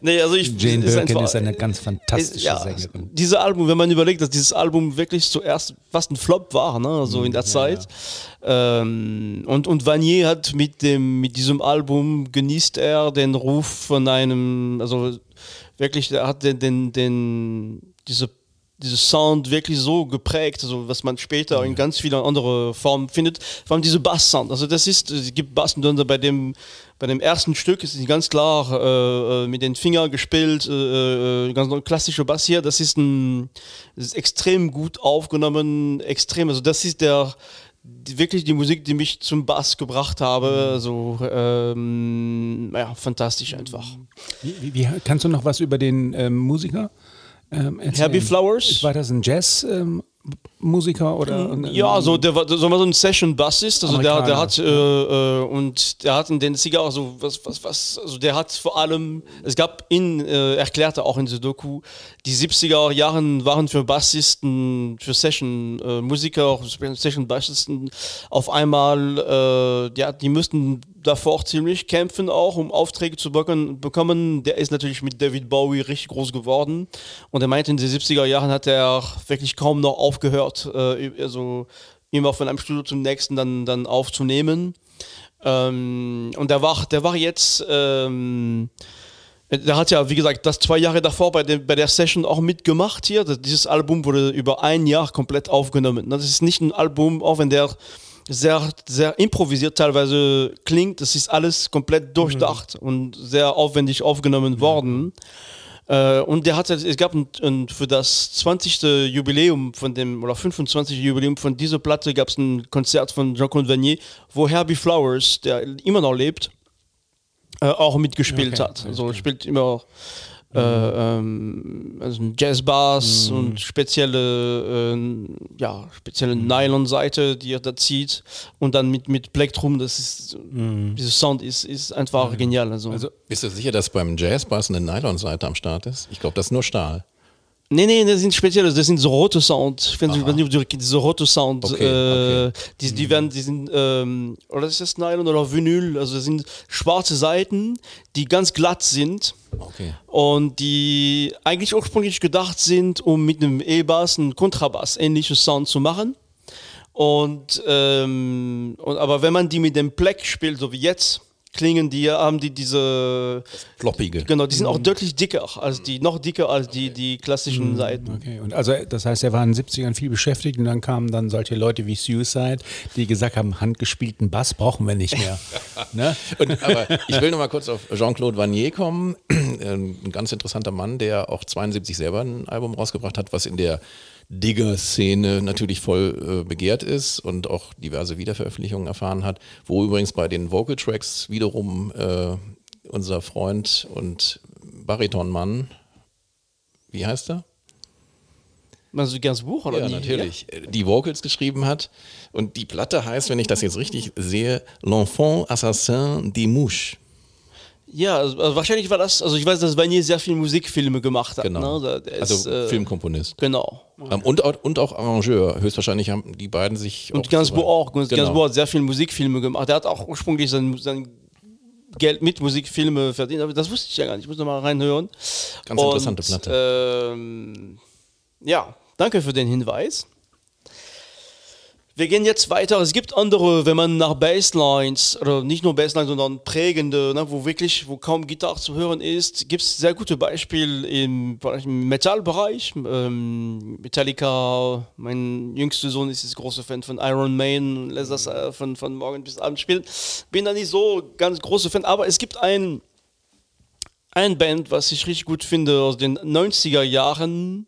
nee, 0.01 0.19
also 0.19 0.33
ich, 0.33 0.59
Jane 0.59 0.83
ist 0.83 0.95
Birkin 0.95 1.15
einfach, 1.15 1.23
ist 1.25 1.35
eine 1.35 1.53
ganz 1.53 1.77
fantastische 1.77 2.43
ja, 2.43 2.59
Sängerin. 2.59 3.11
Dieses 3.13 3.35
Album, 3.35 3.67
wenn 3.67 3.77
man 3.77 3.91
überlegt, 3.91 4.19
dass 4.19 4.31
dieses 4.31 4.51
Album 4.51 4.97
wirklich 4.97 5.29
zuerst 5.29 5.75
fast 5.91 6.09
ein 6.09 6.15
Flop 6.15 6.51
war, 6.55 6.79
ne? 6.79 6.89
also 6.89 7.23
in 7.23 7.31
der 7.31 7.41
ja, 7.41 7.45
Zeit. 7.45 7.87
Ja. 8.41 8.81
Ähm, 8.81 9.43
und, 9.45 9.67
und 9.67 9.85
Vanier 9.85 10.27
hat 10.27 10.55
mit, 10.55 10.81
dem, 10.81 11.21
mit 11.21 11.37
diesem 11.37 11.61
Album 11.61 12.31
genießt 12.31 12.79
er 12.79 13.11
den 13.11 13.35
Ruf 13.35 13.67
von 13.67 14.07
einem, 14.07 14.79
also 14.81 15.19
wirklich, 15.77 16.11
er 16.11 16.25
hat 16.25 16.41
den, 16.41 16.57
den, 16.57 16.91
den 16.91 17.93
diese 18.07 18.27
dieses 18.81 19.09
Sound 19.09 19.51
wirklich 19.51 19.77
so 19.77 20.05
geprägt, 20.05 20.63
also 20.63 20.87
was 20.87 21.03
man 21.03 21.17
später 21.17 21.63
in 21.63 21.75
ganz 21.75 21.99
vielen 21.99 22.23
anderen 22.23 22.73
Formen 22.73 23.09
findet, 23.09 23.39
vor 23.65 23.75
allem 23.75 23.81
diese 23.81 23.99
Bass-Sound. 23.99 24.51
Also 24.51 24.67
das 24.67 24.87
ist, 24.87 25.11
es 25.11 25.33
gibt 25.33 25.53
Bass 25.53 25.75
und 25.75 26.07
bei 26.07 26.17
dem 26.17 26.53
bei 26.97 27.07
dem 27.07 27.21
ersten 27.21 27.55
Stück 27.55 27.81
ist 27.81 28.05
ganz 28.07 28.29
klar 28.29 28.69
äh, 28.73 29.45
äh, 29.45 29.47
mit 29.47 29.61
den 29.61 29.75
Fingern 29.75 30.11
gespielt, 30.11 30.67
äh, 30.67 31.47
äh 31.47 31.53
ganz 31.53 31.73
klassischer 31.85 32.25
Bass 32.25 32.43
hier. 32.43 32.61
Das 32.61 32.81
ist, 32.81 32.97
ein, 32.97 33.49
das 33.95 34.07
ist 34.07 34.17
extrem 34.17 34.69
gut 34.69 34.99
aufgenommen, 34.99 36.01
extrem. 36.01 36.49
Also 36.49 36.59
das 36.59 36.83
ist 36.83 36.99
der 36.99 37.33
die, 37.83 38.17
wirklich 38.17 38.43
die 38.43 38.53
Musik, 38.53 38.83
die 38.83 38.93
mich 38.93 39.21
zum 39.21 39.45
Bass 39.45 39.77
gebracht 39.77 40.19
habe. 40.21 40.71
Also 40.73 41.17
ähm, 41.21 42.71
ja, 42.73 42.93
fantastisch 42.95 43.53
einfach. 43.53 43.85
Wie, 44.41 44.55
wie, 44.61 44.73
wie, 44.73 44.87
kannst 45.03 45.23
du 45.23 45.29
noch 45.29 45.45
was 45.45 45.61
über 45.61 45.77
den 45.77 46.13
ähm, 46.13 46.37
Musiker? 46.37 46.91
Ähm, 47.51 47.79
Herbie 47.79 48.21
Flowers. 48.21 48.83
War 48.83 48.93
das 48.93 49.09
ein 49.09 49.21
Jazz? 49.21 49.65
Ähm, 49.69 50.03
Musiker 50.59 51.17
oder 51.17 51.55
ja 51.71 52.01
so 52.01 52.17
der 52.17 52.35
war 52.35 52.47
so, 52.47 52.57
so 52.57 52.83
ein 52.83 52.93
Session 52.93 53.35
Bassist 53.35 53.83
also 53.83 53.97
der, 53.97 54.21
der 54.23 54.37
hat 54.37 54.57
äh, 54.57 54.63
äh, 54.63 55.41
und 55.43 56.03
der 56.03 56.15
hat 56.15 56.29
in 56.29 56.39
den 56.39 56.55
Cigar 56.55 56.83
also 56.83 57.15
was 57.19 57.39
was 57.45 57.63
was 57.63 57.99
also 58.01 58.17
der 58.17 58.35
hat 58.35 58.51
vor 58.51 58.77
allem 58.77 59.23
es 59.43 59.55
gab 59.55 59.85
ihn 59.89 60.19
äh, 60.19 60.55
erklärte 60.55 61.05
auch 61.05 61.17
in 61.17 61.27
der 61.27 61.39
Doku 61.39 61.81
die 62.25 62.33
70er 62.33 62.91
Jahren 62.91 63.45
waren 63.45 63.69
für 63.69 63.85
Bassisten 63.85 64.97
für 64.99 65.13
Session 65.13 65.79
äh, 65.79 66.01
Musiker 66.01 66.59
Session 66.93 67.25
Bassisten 67.25 67.89
auf 68.29 68.49
einmal 68.49 69.17
äh, 69.17 69.99
ja 69.99 70.11
die 70.11 70.29
müssten 70.29 70.81
davor 71.03 71.45
ziemlich 71.45 71.87
kämpfen 71.87 72.29
auch, 72.29 72.55
um 72.55 72.71
Aufträge 72.71 73.15
zu 73.15 73.31
bekommen. 73.31 74.43
Der 74.43 74.57
ist 74.57 74.71
natürlich 74.71 75.01
mit 75.01 75.21
David 75.21 75.49
Bowie 75.49 75.81
richtig 75.81 76.09
groß 76.09 76.31
geworden. 76.31 76.87
Und 77.31 77.41
er 77.41 77.47
meinte, 77.47 77.71
in 77.71 77.77
den 77.77 77.89
70er 77.89 78.25
Jahren 78.25 78.49
hat 78.49 78.67
er 78.67 79.03
wirklich 79.27 79.55
kaum 79.55 79.79
noch 79.81 79.97
aufgehört, 79.97 80.48
äh, 80.73 81.11
also 81.19 81.67
immer 82.11 82.33
von 82.33 82.47
einem 82.47 82.57
Studio 82.57 82.83
zum 82.83 83.01
nächsten 83.01 83.35
dann, 83.35 83.65
dann 83.65 83.85
aufzunehmen. 83.85 84.73
Ähm, 85.43 86.31
und 86.37 86.51
der 86.51 86.61
war, 86.61 86.85
der 86.91 87.03
war 87.03 87.15
jetzt, 87.15 87.65
ähm, 87.69 88.69
der 89.51 89.77
hat 89.77 89.91
ja, 89.91 90.09
wie 90.09 90.15
gesagt, 90.15 90.45
das 90.45 90.59
zwei 90.59 90.77
Jahre 90.77 91.01
davor 91.01 91.31
bei, 91.31 91.43
dem, 91.43 91.65
bei 91.65 91.75
der 91.75 91.87
Session 91.87 92.25
auch 92.25 92.39
mitgemacht 92.39 93.05
hier. 93.05 93.23
Dieses 93.23 93.67
Album 93.67 94.05
wurde 94.05 94.29
über 94.29 94.63
ein 94.63 94.85
Jahr 94.87 95.09
komplett 95.11 95.49
aufgenommen. 95.49 96.09
Das 96.09 96.25
ist 96.25 96.41
nicht 96.41 96.61
ein 96.61 96.71
Album, 96.71 97.23
auch 97.23 97.37
wenn 97.37 97.49
der 97.49 97.69
sehr, 98.27 98.69
sehr 98.87 99.17
improvisiert 99.17 99.77
teilweise 99.77 100.53
klingt. 100.65 101.01
Das 101.01 101.15
ist 101.15 101.29
alles 101.29 101.71
komplett 101.71 102.15
durchdacht 102.15 102.79
mhm. 102.79 102.87
und 102.87 103.17
sehr 103.19 103.55
aufwendig 103.55 104.03
aufgenommen 104.03 104.59
worden. 104.59 105.13
Äh, 105.89 106.19
und 106.21 106.45
der 106.45 106.55
hatte, 106.55 106.75
es 106.75 106.97
gab 106.97 107.15
ein, 107.15 107.27
ein, 107.41 107.67
für 107.67 107.87
das 107.87 108.31
20. 108.33 109.11
Jubiläum 109.11 109.73
von 109.73 109.93
dem, 109.95 110.23
oder 110.23 110.35
25. 110.35 110.97
Jubiläum 110.99 111.35
von 111.35 111.57
dieser 111.57 111.79
Platte 111.79 112.13
gab 112.13 112.27
es 112.27 112.37
ein 112.37 112.69
Konzert 112.69 113.11
von 113.11 113.33
Jean-Claude 113.33 113.67
Vanier, 113.67 113.97
wo 114.31 114.47
Herbie 114.47 114.75
Flowers, 114.75 115.41
der 115.41 115.63
immer 115.83 115.99
noch 115.99 116.13
lebt, 116.13 116.51
äh, 117.59 117.65
auch 117.65 117.97
mitgespielt 117.97 118.53
Okay, 118.53 118.63
hat. 118.63 118.85
Also 118.85 119.11
spielt 119.13 119.47
immer 119.47 119.81
äh, 120.53 120.59
ähm, 120.59 121.97
also 121.99 122.23
ein 122.23 122.35
Jazzbass 122.37 123.29
und 123.29 123.59
spezielle, 123.59 124.93
äh, 124.95 125.27
ja, 125.59 125.87
spezielle 125.95 126.35
Nylon-Seite, 126.35 127.37
die 127.37 127.53
er 127.53 127.59
da 127.59 127.75
zieht 127.75 128.23
und 128.57 128.73
dann 128.73 128.89
mit, 128.89 129.07
mit 129.09 129.31
Plektrum, 129.31 129.77
das 129.77 129.99
ist, 129.99 130.37
dieser 130.51 131.11
Sound 131.11 131.41
ist, 131.43 131.65
ist 131.65 131.91
einfach 131.91 132.35
genial. 132.35 132.71
Also, 132.71 132.91
Also 132.91 133.09
Bist 133.27 133.43
du 133.43 133.49
sicher, 133.49 133.71
dass 133.71 133.89
beim 133.89 134.17
Jazzbass 134.17 134.69
eine 134.69 134.81
Nylonseite 134.81 135.45
am 135.45 135.55
Start 135.55 135.85
ist? 135.85 136.07
Ich 136.11 136.19
glaube, 136.19 136.35
das 136.35 136.47
ist 136.47 136.51
nur 136.51 136.63
Stahl. 136.63 137.05
Nee, 137.71 137.85
nee, 137.85 138.03
das 138.03 138.21
sind 138.21 138.33
spezielle, 138.33 138.73
das 138.73 138.87
sind 138.87 138.97
so 138.97 139.09
rote 139.09 139.39
Sound. 139.39 139.91
Ich 139.93 140.01
weiß 140.01 140.09
nicht, 140.15 140.25
ob 140.43 140.49
du 140.49 140.65
diese 140.65 140.97
rote 140.97 141.27
Sound, 141.27 141.65
Okay, 141.65 141.85
äh, 141.85 142.47
okay. 142.47 142.59
Die, 142.81 142.91
die 142.93 143.09
werden, 143.11 143.29
die 143.29 143.41
sind, 143.41 143.69
ähm, 143.71 144.37
oder 144.49 144.65
ist 144.65 144.81
das 144.81 144.97
Nylon 144.97 145.27
oder 145.27 145.51
Vinyl, 145.51 145.99
also 145.99 146.15
das 146.15 146.23
sind 146.23 146.45
schwarze 146.67 147.15
Seiten, 147.15 147.77
die 148.15 148.25
ganz 148.25 148.53
glatt 148.53 148.81
sind 148.81 149.35
Okay. 149.59 149.93
und 150.07 150.59
die 150.59 151.31
eigentlich 151.43 151.75
ursprünglich 151.75 152.19
gedacht 152.19 152.59
sind, 152.59 153.01
um 153.01 153.23
mit 153.23 153.43
einem 153.43 153.61
E-Bass, 153.61 154.17
einen 154.17 154.35
Kontrabass 154.35 154.97
ähnliches 154.97 155.43
Sound 155.43 155.67
zu 155.67 155.79
machen. 155.79 156.15
Und, 156.91 157.61
ähm, 157.67 158.75
und 158.79 158.97
aber 158.97 159.21
wenn 159.21 159.31
man 159.31 159.47
die 159.47 159.59
mit 159.59 159.75
dem 159.75 159.91
Pleck 159.91 160.25
spielt, 160.25 160.57
so 160.57 160.71
wie 160.71 160.77
jetzt, 160.79 161.21
klingen 161.53 161.89
die, 161.89 162.09
haben 162.09 162.39
die 162.39 162.51
diese, 162.51 163.43
Floppige. 163.77 164.23
genau, 164.23 164.45
die 164.45 164.55
sind 164.55 164.65
auch 164.65 164.77
deutlich 164.77 165.15
dicker 165.15 165.47
als 165.61 165.81
die, 165.81 165.99
noch 165.99 166.19
dicker 166.19 166.49
als 166.49 166.69
die, 166.69 166.91
die 166.91 167.17
klassischen 167.17 167.75
Seiten. 167.75 168.15
Okay, 168.15 168.39
und 168.39 168.53
also 168.53 168.73
das 168.87 169.05
heißt, 169.05 169.23
er 169.23 169.33
war 169.33 169.43
in 169.43 169.53
den 169.53 169.65
70ern 169.65 169.95
viel 169.95 170.09
beschäftigt 170.09 170.59
und 170.59 170.65
dann 170.65 170.81
kamen 170.81 171.11
dann 171.11 171.29
solche 171.29 171.55
Leute 171.55 171.85
wie 171.85 171.95
Suicide, 171.95 172.59
die 172.95 173.07
gesagt 173.07 173.35
haben, 173.35 173.59
handgespielten 173.59 174.29
Bass 174.29 174.53
brauchen 174.53 174.87
wir 174.87 174.95
nicht 174.95 175.17
mehr. 175.17 175.39
ne? 175.93 176.15
Und, 176.37 176.63
aber 176.63 176.87
ich 177.07 177.19
will 177.19 177.31
noch 177.31 177.39
mal 177.39 177.49
kurz 177.49 177.67
auf 177.67 177.81
Jean-Claude 177.93 178.37
Vanier 178.37 178.71
kommen. 178.71 179.15
Ein 179.29 180.11
ganz 180.11 180.31
interessanter 180.31 180.71
Mann, 180.71 180.97
der 180.99 181.29
auch 181.29 181.43
72 181.43 181.97
selber 181.97 182.21
ein 182.21 182.47
Album 182.47 182.73
rausgebracht 182.75 183.17
hat, 183.17 183.33
was 183.33 183.45
in 183.45 183.57
der 183.57 183.81
Digger-Szene 184.29 185.41
natürlich 185.41 185.81
voll 185.81 186.41
äh, 186.41 186.47
begehrt 186.47 186.83
ist 186.83 187.19
und 187.19 187.49
auch 187.49 187.73
diverse 187.75 188.17
Wiederveröffentlichungen 188.17 188.87
erfahren 188.87 189.23
hat, 189.23 189.39
wo 189.65 189.83
übrigens 189.83 190.13
bei 190.13 190.27
den 190.27 190.51
Vocal-Tracks 190.51 191.29
wiederum 191.29 191.91
äh, 191.95 192.37
unser 192.89 193.21
Freund 193.21 193.87
und 193.93 194.39
Baritonmann, 194.85 195.69
wie 196.91 197.05
heißt 197.05 197.31
er? 197.31 197.43
Also 198.95 199.13
das 199.17 199.21
ganze 199.21 199.43
Buch, 199.43 199.65
oder? 199.65 199.79
Ja, 199.79 199.87
die- 199.87 199.93
natürlich. 199.93 200.47
Die 200.69 200.85
Vocals 200.85 201.21
geschrieben 201.21 201.65
hat. 201.65 201.91
Und 202.31 202.55
die 202.57 202.65
Platte 202.65 203.05
heißt, 203.05 203.29
wenn 203.29 203.37
ich 203.37 203.45
das 203.47 203.61
jetzt 203.61 203.77
richtig 203.77 204.11
sehe, 204.15 204.63
L'Enfant 204.81 205.49
Assassin 205.51 206.33
des 206.33 206.47
Mouches. 206.47 206.97
Ja, 207.91 208.17
also, 208.17 208.37
also 208.39 208.55
wahrscheinlich 208.55 208.89
war 208.89 208.99
das, 208.99 209.21
also 209.23 209.35
ich 209.35 209.45
weiß, 209.45 209.59
dass 209.59 209.75
Vanier 209.75 210.03
sehr 210.03 210.19
viel 210.19 210.35
Musikfilme 210.35 211.01
gemacht 211.01 211.37
hat. 211.37 211.43
Genau. 211.43 211.79
Ne? 211.79 212.01
Also 212.19 212.33
ist, 212.35 212.45
äh, 212.45 212.67
Filmkomponist. 212.67 213.35
Genau. 213.37 213.81
Ähm, 214.11 214.21
und, 214.21 214.43
auch- 214.43 214.61
und 214.61 214.77
auch 214.77 214.93
Arrangeur. 214.93 215.59
Höchstwahrscheinlich 215.59 216.09
haben 216.11 216.37
die 216.37 216.47
beiden 216.47 216.77
sich. 216.77 217.11
Und 217.13 217.29
Gainsbourg 217.29 217.65
auch. 217.65 217.91
Gainsbourg 217.91 218.09
Genau. 218.27 218.45
hat 218.45 218.53
sehr 218.53 218.67
viel 218.67 218.81
Musikfilme 218.81 219.41
gemacht. 219.41 219.69
Der 219.69 219.77
hat 219.77 219.85
auch 219.87 220.07
ursprünglich 220.07 220.49
sein, 220.51 220.77
sein 220.77 221.07
Geld 221.97 222.21
mit 222.21 222.39
Musikfilme 222.41 223.13
verdient. 223.15 223.41
Aber 223.41 223.53
das 223.53 223.71
wusste 223.71 223.87
ich 223.89 223.97
ja 223.97 224.05
gar 224.05 224.15
nicht. 224.15 224.25
Ich 224.25 224.29
muss 224.29 224.37
noch 224.37 224.45
mal 224.45 224.59
reinhören. 224.59 225.09
Ganz 225.65 225.81
interessante 225.81 226.21
Platte. 226.21 227.11
Ähm, 227.13 227.79
ja, 228.41 228.75
danke 228.97 229.21
für 229.23 229.33
den 229.33 229.47
Hinweis. 229.47 230.05
Wir 231.99 232.07
gehen 232.07 232.23
jetzt 232.23 232.49
weiter. 232.49 232.79
Es 232.79 232.93
gibt 232.93 233.17
andere, 233.17 233.65
wenn 233.65 233.75
man 233.75 233.97
nach 233.97 234.13
Basslines, 234.13 235.19
oder 235.19 235.43
nicht 235.43 235.65
nur 235.65 235.75
Basslines, 235.75 236.07
sondern 236.07 236.41
prägende, 236.45 237.11
ne, 237.13 237.29
wo 237.29 237.43
wirklich, 237.43 237.89
wo 237.89 237.97
kaum 237.97 238.25
Gitarre 238.25 238.57
zu 238.57 238.73
hören 238.73 239.01
ist, 239.01 239.49
gibt 239.49 239.61
es 239.61 239.75
sehr 239.75 239.93
gute 239.93 240.15
Beispiele 240.15 240.87
im, 240.87 241.37
im 241.61 241.89
Metallbereich. 241.89 242.71
Ähm, 242.77 243.75
Metallica, 243.81 244.87
mein 244.95 245.57
jüngster 245.57 245.89
Sohn 245.89 246.09
ist 246.09 246.23
jetzt 246.23 246.37
großer 246.37 246.63
Fan 246.63 246.83
von 246.83 246.99
Iron 246.99 247.37
und 247.37 247.89
lässt 247.89 248.11
das 248.11 248.27
äh, 248.27 248.53
von, 248.53 248.77
von 248.77 248.95
morgen 248.95 249.21
bis 249.25 249.37
abend 249.37 249.59
spielen. 249.59 249.83
Bin 250.31 250.45
da 250.45 250.53
nicht 250.53 250.69
so 250.69 251.03
ganz 251.17 251.41
großer 251.41 251.69
Fan, 251.69 251.83
aber 251.83 252.07
es 252.07 252.17
gibt 252.17 252.37
ein, 252.37 252.81
ein 254.11 254.37
Band, 254.37 254.71
was 254.71 254.93
ich 254.93 255.05
richtig 255.05 255.25
gut 255.25 255.43
finde 255.43 255.81
aus 255.81 255.97
den 255.97 256.17
90er 256.17 256.81
Jahren. 256.81 257.67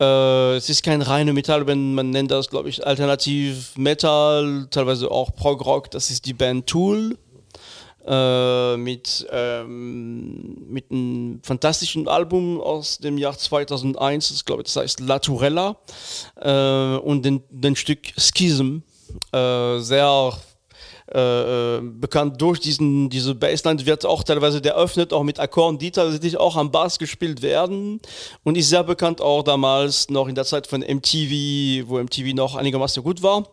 Äh, 0.00 0.56
es 0.56 0.70
ist 0.70 0.82
kein 0.82 1.02
reine 1.02 1.32
Metallband, 1.32 1.94
man 1.94 2.10
nennt 2.10 2.30
das, 2.30 2.48
glaube 2.48 2.68
ich, 2.70 2.86
Alternativ 2.86 3.76
Metal, 3.76 4.66
teilweise 4.70 5.10
auch 5.10 5.34
Prog 5.34 5.64
Rock. 5.64 5.90
Das 5.90 6.10
ist 6.10 6.24
die 6.26 6.32
Band 6.32 6.66
Tool. 6.66 7.16
Äh, 8.06 8.78
mit, 8.78 9.26
ähm, 9.30 10.56
mit 10.70 10.90
einem 10.90 11.40
fantastischen 11.42 12.08
Album 12.08 12.58
aus 12.58 12.96
dem 12.96 13.18
Jahr 13.18 13.36
2001, 13.36 14.30
das 14.30 14.44
glaube 14.46 14.62
ich, 14.62 14.72
das 14.72 14.76
heißt 14.76 15.00
La 15.00 15.18
Turella 15.18 15.76
äh, 16.36 16.96
und 16.96 17.26
den, 17.26 17.42
den 17.50 17.76
Stück 17.76 17.98
Schism, 18.16 18.78
äh, 19.32 19.78
sehr 19.80 20.32
äh, 21.12 21.78
äh, 21.78 21.80
bekannt 21.82 22.40
durch 22.40 22.60
diesen, 22.60 23.10
diese 23.10 23.34
Bassline 23.34 23.84
wird 23.84 24.06
auch 24.06 24.22
teilweise 24.22 24.60
der 24.60 24.76
öffnet, 24.76 25.12
auch 25.12 25.24
mit 25.24 25.40
Akkorden, 25.40 25.78
die 25.78 25.90
tatsächlich 25.90 26.36
auch 26.36 26.56
am 26.56 26.70
Bass 26.70 26.98
gespielt 26.98 27.42
werden 27.42 28.00
und 28.44 28.56
ist 28.56 28.68
sehr 28.68 28.84
bekannt 28.84 29.20
auch 29.20 29.42
damals 29.42 30.08
noch 30.08 30.28
in 30.28 30.36
der 30.36 30.44
Zeit 30.44 30.66
von 30.68 30.80
MTV, 30.80 31.88
wo 31.88 31.98
MTV 31.98 32.34
noch 32.34 32.54
einigermaßen 32.54 33.02
gut 33.02 33.22
war. 33.22 33.48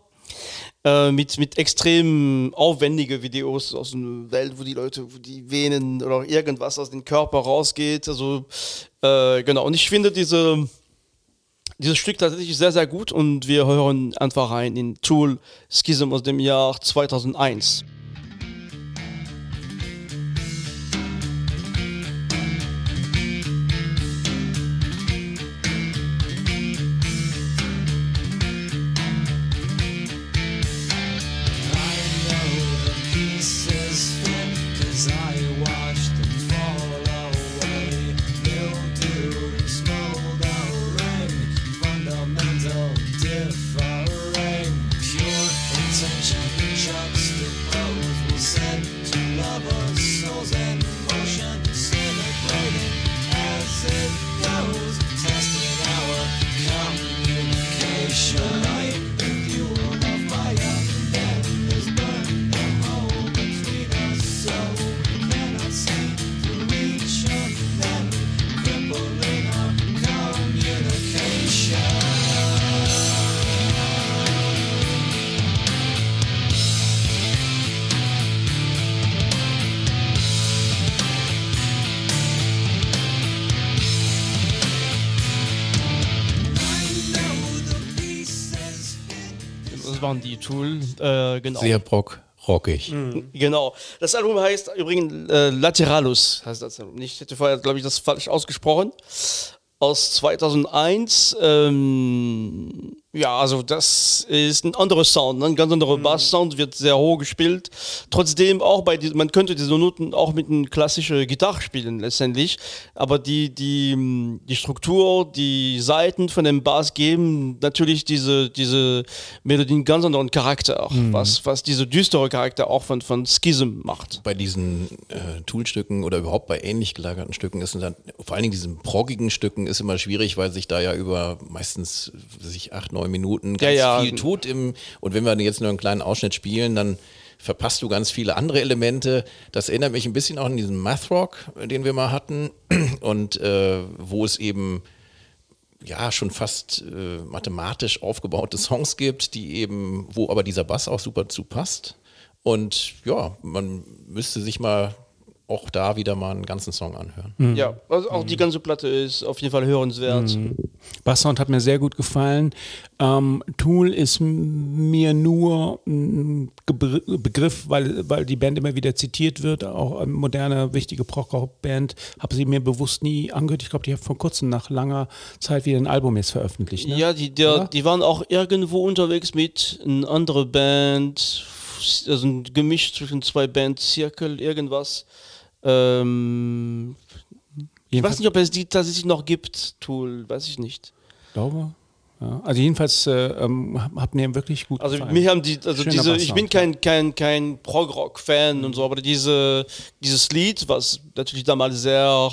Äh, 0.83 1.11
mit, 1.11 1.37
mit 1.39 1.57
extrem 1.57 2.53
aufwendige 2.53 3.23
Videos 3.23 3.73
aus 3.73 3.93
einer 3.93 4.31
Welt, 4.31 4.53
wo 4.57 4.63
die 4.63 4.73
Leute, 4.73 5.11
wo 5.11 5.17
die 5.17 5.49
Venen 5.49 6.03
oder 6.03 6.23
irgendwas 6.29 6.77
aus 6.77 6.91
dem 6.91 7.03
Körper 7.03 7.39
rausgeht. 7.39 8.07
Also 8.07 8.45
äh, 9.01 9.41
genau. 9.43 9.65
Und 9.65 9.73
ich 9.73 9.89
finde 9.89 10.11
diese, 10.11 10.69
dieses 11.77 11.97
Stück 11.97 12.17
tatsächlich 12.17 12.57
sehr, 12.57 12.71
sehr 12.71 12.87
gut 12.87 13.11
und 13.11 13.47
wir 13.47 13.65
hören 13.65 14.15
einfach 14.17 14.51
rein 14.51 14.75
in 14.75 14.95
Tool 15.01 15.37
Schism 15.69 16.11
aus 16.13 16.23
dem 16.23 16.39
Jahr 16.39 16.79
2001. 16.79 17.85
waren 90.07 90.21
die 90.21 90.37
Tool, 90.37 90.79
äh, 90.99 91.41
genau. 91.41 91.59
Sehr 91.59 91.79
brock, 91.79 92.21
rockig. 92.47 92.93
Genau. 93.33 93.75
Das 93.99 94.15
Album 94.15 94.39
heißt 94.39 94.71
übrigens 94.75 95.29
äh, 95.29 95.49
Lateralus. 95.49 96.41
Heißt 96.45 96.61
das 96.61 96.79
Album. 96.79 97.01
Ich 97.01 97.19
hätte 97.19 97.35
vorher, 97.35 97.57
glaube 97.57 97.77
ich, 97.77 97.83
das 97.83 97.99
falsch 97.99 98.27
ausgesprochen. 98.27 98.91
Aus 99.79 100.13
2001. 100.13 101.35
Ähm, 101.41 102.95
Ja, 103.17 103.39
also 103.39 103.63
das 103.63 104.27
ist 104.29 104.63
ein 104.63 104.75
anderer 104.75 105.03
Sound, 105.03 105.39
ne? 105.39 105.47
ein 105.47 105.55
ganz 105.55 105.71
anderer 105.71 105.97
Bass-Sound, 105.97 106.59
wird 106.59 106.75
sehr 106.75 106.95
hoch 106.95 107.17
gespielt. 107.17 107.71
Trotzdem 108.11 108.61
auch 108.61 108.83
bei 108.83 108.95
diesen, 108.95 109.17
man 109.17 109.31
könnte 109.31 109.55
diese 109.55 109.75
Noten 109.75 110.13
auch 110.13 110.33
mit 110.33 110.49
einer 110.49 110.67
klassischen 110.67 111.25
Gitarre 111.25 111.61
spielen 111.61 111.99
letztendlich, 111.99 112.57
aber 112.93 113.17
die, 113.17 113.49
die, 113.49 114.37
die 114.47 114.55
Struktur, 114.55 115.31
die 115.31 115.79
Seiten 115.79 116.29
von 116.29 116.45
dem 116.45 116.61
Bass 116.61 116.93
geben 116.93 117.57
natürlich 117.59 118.05
diese, 118.05 118.51
diese 118.51 119.03
Melodien 119.43 119.83
ganz 119.83 120.05
anderen 120.05 120.29
Charakter, 120.29 120.83
auch, 120.83 120.91
was, 121.11 121.43
was 121.43 121.63
diese 121.63 121.87
düstere 121.87 122.29
Charakter 122.29 122.69
auch 122.69 122.83
von, 122.83 123.01
von 123.01 123.25
Schism 123.25 123.81
macht. 123.83 124.21
bei 124.23 124.35
diesen 124.35 124.89
äh, 125.07 125.41
Toolstücken 125.47 126.03
oder 126.03 126.19
überhaupt 126.19 126.45
bei 126.47 126.61
ähnlich 126.61 126.93
gelagerten 126.93 127.33
Stücken 127.33 127.61
ist 127.61 127.73
es 127.73 127.81
dann, 127.81 127.95
vor 128.19 128.35
allen 128.35 128.43
Dingen 128.43 128.51
diesen 128.51 128.77
proggigen 128.77 129.31
Stücken 129.31 129.65
ist 129.65 129.79
immer 129.79 129.97
schwierig, 129.97 130.37
weil 130.37 130.51
sich 130.51 130.67
da 130.67 130.79
ja 130.79 130.93
über 130.93 131.39
meistens 131.49 132.11
sich 132.39 132.73
acht, 132.73 132.93
neun 132.93 133.06
Minuten 133.09 133.57
ganz 133.57 133.77
Ja, 133.77 133.97
ja. 133.97 134.01
viel 134.01 134.15
tut 134.15 134.45
im, 134.45 134.73
und 134.99 135.13
wenn 135.13 135.25
wir 135.25 135.37
jetzt 135.39 135.61
nur 135.61 135.69
einen 135.69 135.77
kleinen 135.77 136.01
Ausschnitt 136.01 136.33
spielen, 136.33 136.75
dann 136.75 136.97
verpasst 137.37 137.81
du 137.81 137.87
ganz 137.87 138.11
viele 138.11 138.35
andere 138.35 138.61
Elemente. 138.61 139.23
Das 139.51 139.69
erinnert 139.69 139.91
mich 139.91 140.05
ein 140.05 140.13
bisschen 140.13 140.37
auch 140.39 140.45
an 140.45 140.57
diesen 140.57 140.77
Math 140.77 141.11
Rock, 141.11 141.37
den 141.65 141.83
wir 141.83 141.93
mal 141.93 142.11
hatten 142.11 142.51
und 143.01 143.39
äh, 143.39 143.83
wo 143.97 144.25
es 144.25 144.37
eben 144.37 144.81
ja 145.83 146.11
schon 146.11 146.31
fast 146.31 146.81
äh, 146.81 147.19
mathematisch 147.19 148.01
aufgebaute 148.01 148.57
Songs 148.57 148.97
gibt, 148.97 149.35
die 149.35 149.55
eben, 149.57 150.07
wo 150.11 150.29
aber 150.29 150.43
dieser 150.43 150.63
Bass 150.63 150.87
auch 150.87 150.99
super 150.99 151.29
zu 151.29 151.43
passt. 151.43 151.95
Und 152.43 152.93
ja, 153.05 153.37
man 153.41 153.83
müsste 154.07 154.41
sich 154.41 154.59
mal 154.59 154.95
auch 155.49 155.69
da 155.69 155.95
wieder 155.95 156.15
mal 156.15 156.31
einen 156.31 156.45
ganzen 156.45 156.73
Song 156.73 156.95
anhören. 156.97 157.55
Ja, 157.55 157.77
also 157.87 158.11
auch 158.11 158.25
die 158.25 158.35
ganze 158.35 158.59
Platte 158.59 158.87
ist 158.87 159.23
auf 159.23 159.39
jeden 159.39 159.51
Fall 159.51 159.65
hörenswert. 159.65 160.37
Basssound 161.05 161.39
hat 161.39 161.47
mir 161.47 161.61
sehr 161.61 161.79
gut 161.79 161.95
gefallen. 161.95 162.53
Ähm, 162.99 163.43
Tool 163.57 163.93
ist 163.93 164.19
mir 164.19 165.13
nur 165.13 165.79
ein 165.87 166.51
Gebr 166.65 166.99
Begriff, 167.07 167.69
weil, 167.69 168.09
weil 168.09 168.25
die 168.25 168.35
Band 168.35 168.57
immer 168.57 168.75
wieder 168.75 168.95
zitiert 168.95 169.41
wird, 169.41 169.63
auch 169.63 169.99
eine 169.99 170.11
moderne, 170.11 170.73
wichtige 170.73 171.05
Prog-Band. 171.05 171.95
Habe 172.19 172.35
sie 172.35 172.45
mir 172.45 172.59
bewusst 172.59 173.03
nie 173.03 173.31
angehört. 173.31 173.63
Ich 173.63 173.69
glaube, 173.69 173.83
die 173.83 173.93
haben 173.93 174.01
vor 174.01 174.17
kurzem 174.17 174.49
nach 174.49 174.69
langer 174.69 175.07
Zeit 175.39 175.65
wieder 175.65 175.77
ein 175.77 175.87
Album 175.87 176.17
jetzt 176.17 176.31
veröffentlicht. 176.31 176.87
Ne? 176.89 176.97
Ja, 176.97 177.13
die, 177.13 177.29
der, 177.29 177.67
die 177.67 177.85
waren 177.85 178.01
auch 178.01 178.23
irgendwo 178.27 178.85
unterwegs 178.85 179.33
mit 179.33 179.79
einer 179.85 180.09
anderen 180.09 180.51
Band, 180.51 181.45
also 182.07 182.27
ein 182.27 182.43
Gemisch 182.43 182.93
zwischen 182.93 183.21
zwei 183.21 183.47
Bands, 183.47 183.93
Circle, 183.93 184.41
irgendwas. 184.41 185.05
Ähm, 185.67 186.95
ich 187.89 188.01
weiß 188.03 188.19
nicht, 188.19 188.27
ob 188.27 188.35
es 188.37 188.49
die 188.49 188.65
tatsächlich 188.65 189.05
noch 189.05 189.23
gibt, 189.25 189.79
Tool, 189.79 190.27
weiß 190.27 190.47
ich 190.47 190.59
nicht. 190.59 190.93
glaube. 191.33 191.71
Ja. 192.19 192.41
Also 192.43 192.59
jedenfalls 192.61 193.05
äh, 193.05 193.11
ähm, 193.11 193.79
hat- 193.95 194.15
mir 194.15 194.33
wirklich 194.33 194.67
gut 194.67 194.81
Also 194.81 194.95
gefallen. 194.95 195.13
mich 195.13 195.27
haben 195.27 195.41
die, 195.43 195.59
also 195.63 195.83
Schöner 195.83 195.91
diese, 195.91 196.15
ich 196.15 196.33
bin 196.33 196.49
kein, 196.49 196.81
kein, 196.81 197.13
kein 197.13 197.59
Prog-Rock-Fan 197.61 198.65
und 198.65 198.73
so, 198.73 198.83
aber 198.83 198.95
diese, 198.95 199.63
dieses 200.01 200.27
Lied, 200.31 200.67
was 200.67 200.99
natürlich 201.15 201.43
damals 201.43 201.79
sehr, 201.79 202.31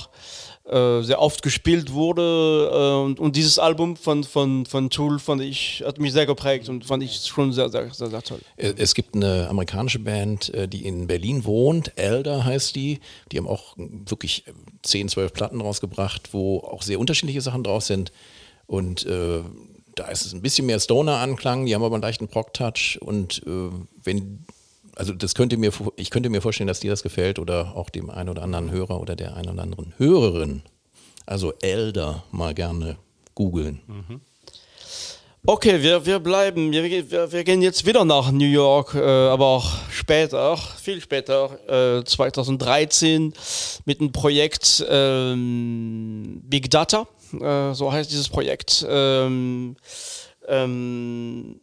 äh, 0.66 1.02
sehr 1.02 1.20
oft 1.20 1.42
gespielt 1.42 1.92
wurde 1.92 2.70
äh, 2.72 3.20
und, 3.20 3.36
dieses 3.36 3.58
Album 3.58 3.96
von, 3.96 4.24
von, 4.24 4.64
von 4.64 4.88
Tool 4.88 5.18
fand 5.18 5.42
ich, 5.42 5.82
hat 5.84 5.98
mich 5.98 6.12
sehr 6.12 6.24
geprägt 6.24 6.70
und 6.70 6.86
fand 6.86 7.02
ich 7.02 7.26
schon 7.26 7.52
sehr, 7.52 7.68
sehr, 7.68 7.92
sehr, 7.92 8.08
sehr 8.08 8.22
toll. 8.22 8.40
Äh, 8.56 8.72
Es 8.78 8.94
gibt 8.94 9.14
eine 9.14 9.48
amerikanische 9.50 9.98
Band, 9.98 10.54
äh, 10.54 10.66
die 10.66 10.86
in 10.86 11.06
Berlin 11.06 11.44
wohnt, 11.44 11.92
Elder 11.96 12.46
heißt 12.46 12.74
die. 12.76 13.00
Die 13.30 13.36
haben 13.36 13.46
auch 13.46 13.76
wirklich 13.76 14.44
10, 14.82 15.10
12 15.10 15.34
Platten 15.34 15.60
rausgebracht, 15.60 16.32
wo 16.32 16.60
auch 16.60 16.80
sehr 16.80 16.98
unterschiedliche 16.98 17.42
Sachen 17.42 17.62
drauf 17.62 17.82
sind. 17.84 18.10
Und 18.66 19.04
äh, 19.04 19.42
da 19.94 20.08
ist 20.08 20.24
es 20.24 20.32
ein 20.32 20.42
bisschen 20.42 20.66
mehr 20.66 20.80
Stoner-Anklang, 20.80 21.66
die 21.66 21.74
haben 21.74 21.84
aber 21.84 21.96
einen 21.96 22.02
leichten 22.02 22.28
Prog-Touch. 22.28 22.98
Und 23.02 23.42
äh, 23.46 23.70
wenn, 24.02 24.46
also 24.96 25.12
das 25.12 25.34
könnte 25.34 25.56
mir, 25.56 25.72
ich 25.96 26.10
könnte 26.10 26.30
mir 26.30 26.40
vorstellen, 26.40 26.68
dass 26.68 26.80
dir 26.80 26.90
das 26.90 27.02
gefällt 27.02 27.38
oder 27.38 27.76
auch 27.76 27.90
dem 27.90 28.10
einen 28.10 28.28
oder 28.28 28.42
anderen 28.42 28.70
Hörer 28.70 29.00
oder 29.00 29.16
der 29.16 29.36
einen 29.36 29.50
oder 29.50 29.62
anderen 29.62 29.94
Hörerin. 29.98 30.62
Also 31.26 31.52
Elder 31.60 32.24
mal 32.30 32.54
gerne 32.54 32.96
googeln. 33.34 33.80
Okay, 35.46 35.82
wir, 35.82 36.06
wir 36.06 36.20
bleiben, 36.20 36.72
wir, 36.72 36.84
wir, 36.84 37.32
wir 37.32 37.44
gehen 37.44 37.60
jetzt 37.60 37.84
wieder 37.84 38.04
nach 38.06 38.30
New 38.30 38.46
York, 38.46 38.94
äh, 38.94 39.00
aber 39.00 39.44
auch 39.44 39.70
später, 39.90 40.56
viel 40.56 41.02
später, 41.02 41.98
äh, 41.98 42.04
2013 42.04 43.34
mit 43.84 44.00
einem 44.00 44.10
Projekt 44.10 44.84
ähm, 44.88 46.40
Big 46.44 46.70
Data, 46.70 47.06
äh, 47.38 47.74
so 47.74 47.92
heißt 47.92 48.10
dieses 48.10 48.30
Projekt. 48.30 48.86
Ähm, 48.88 49.76
ähm, 50.48 51.60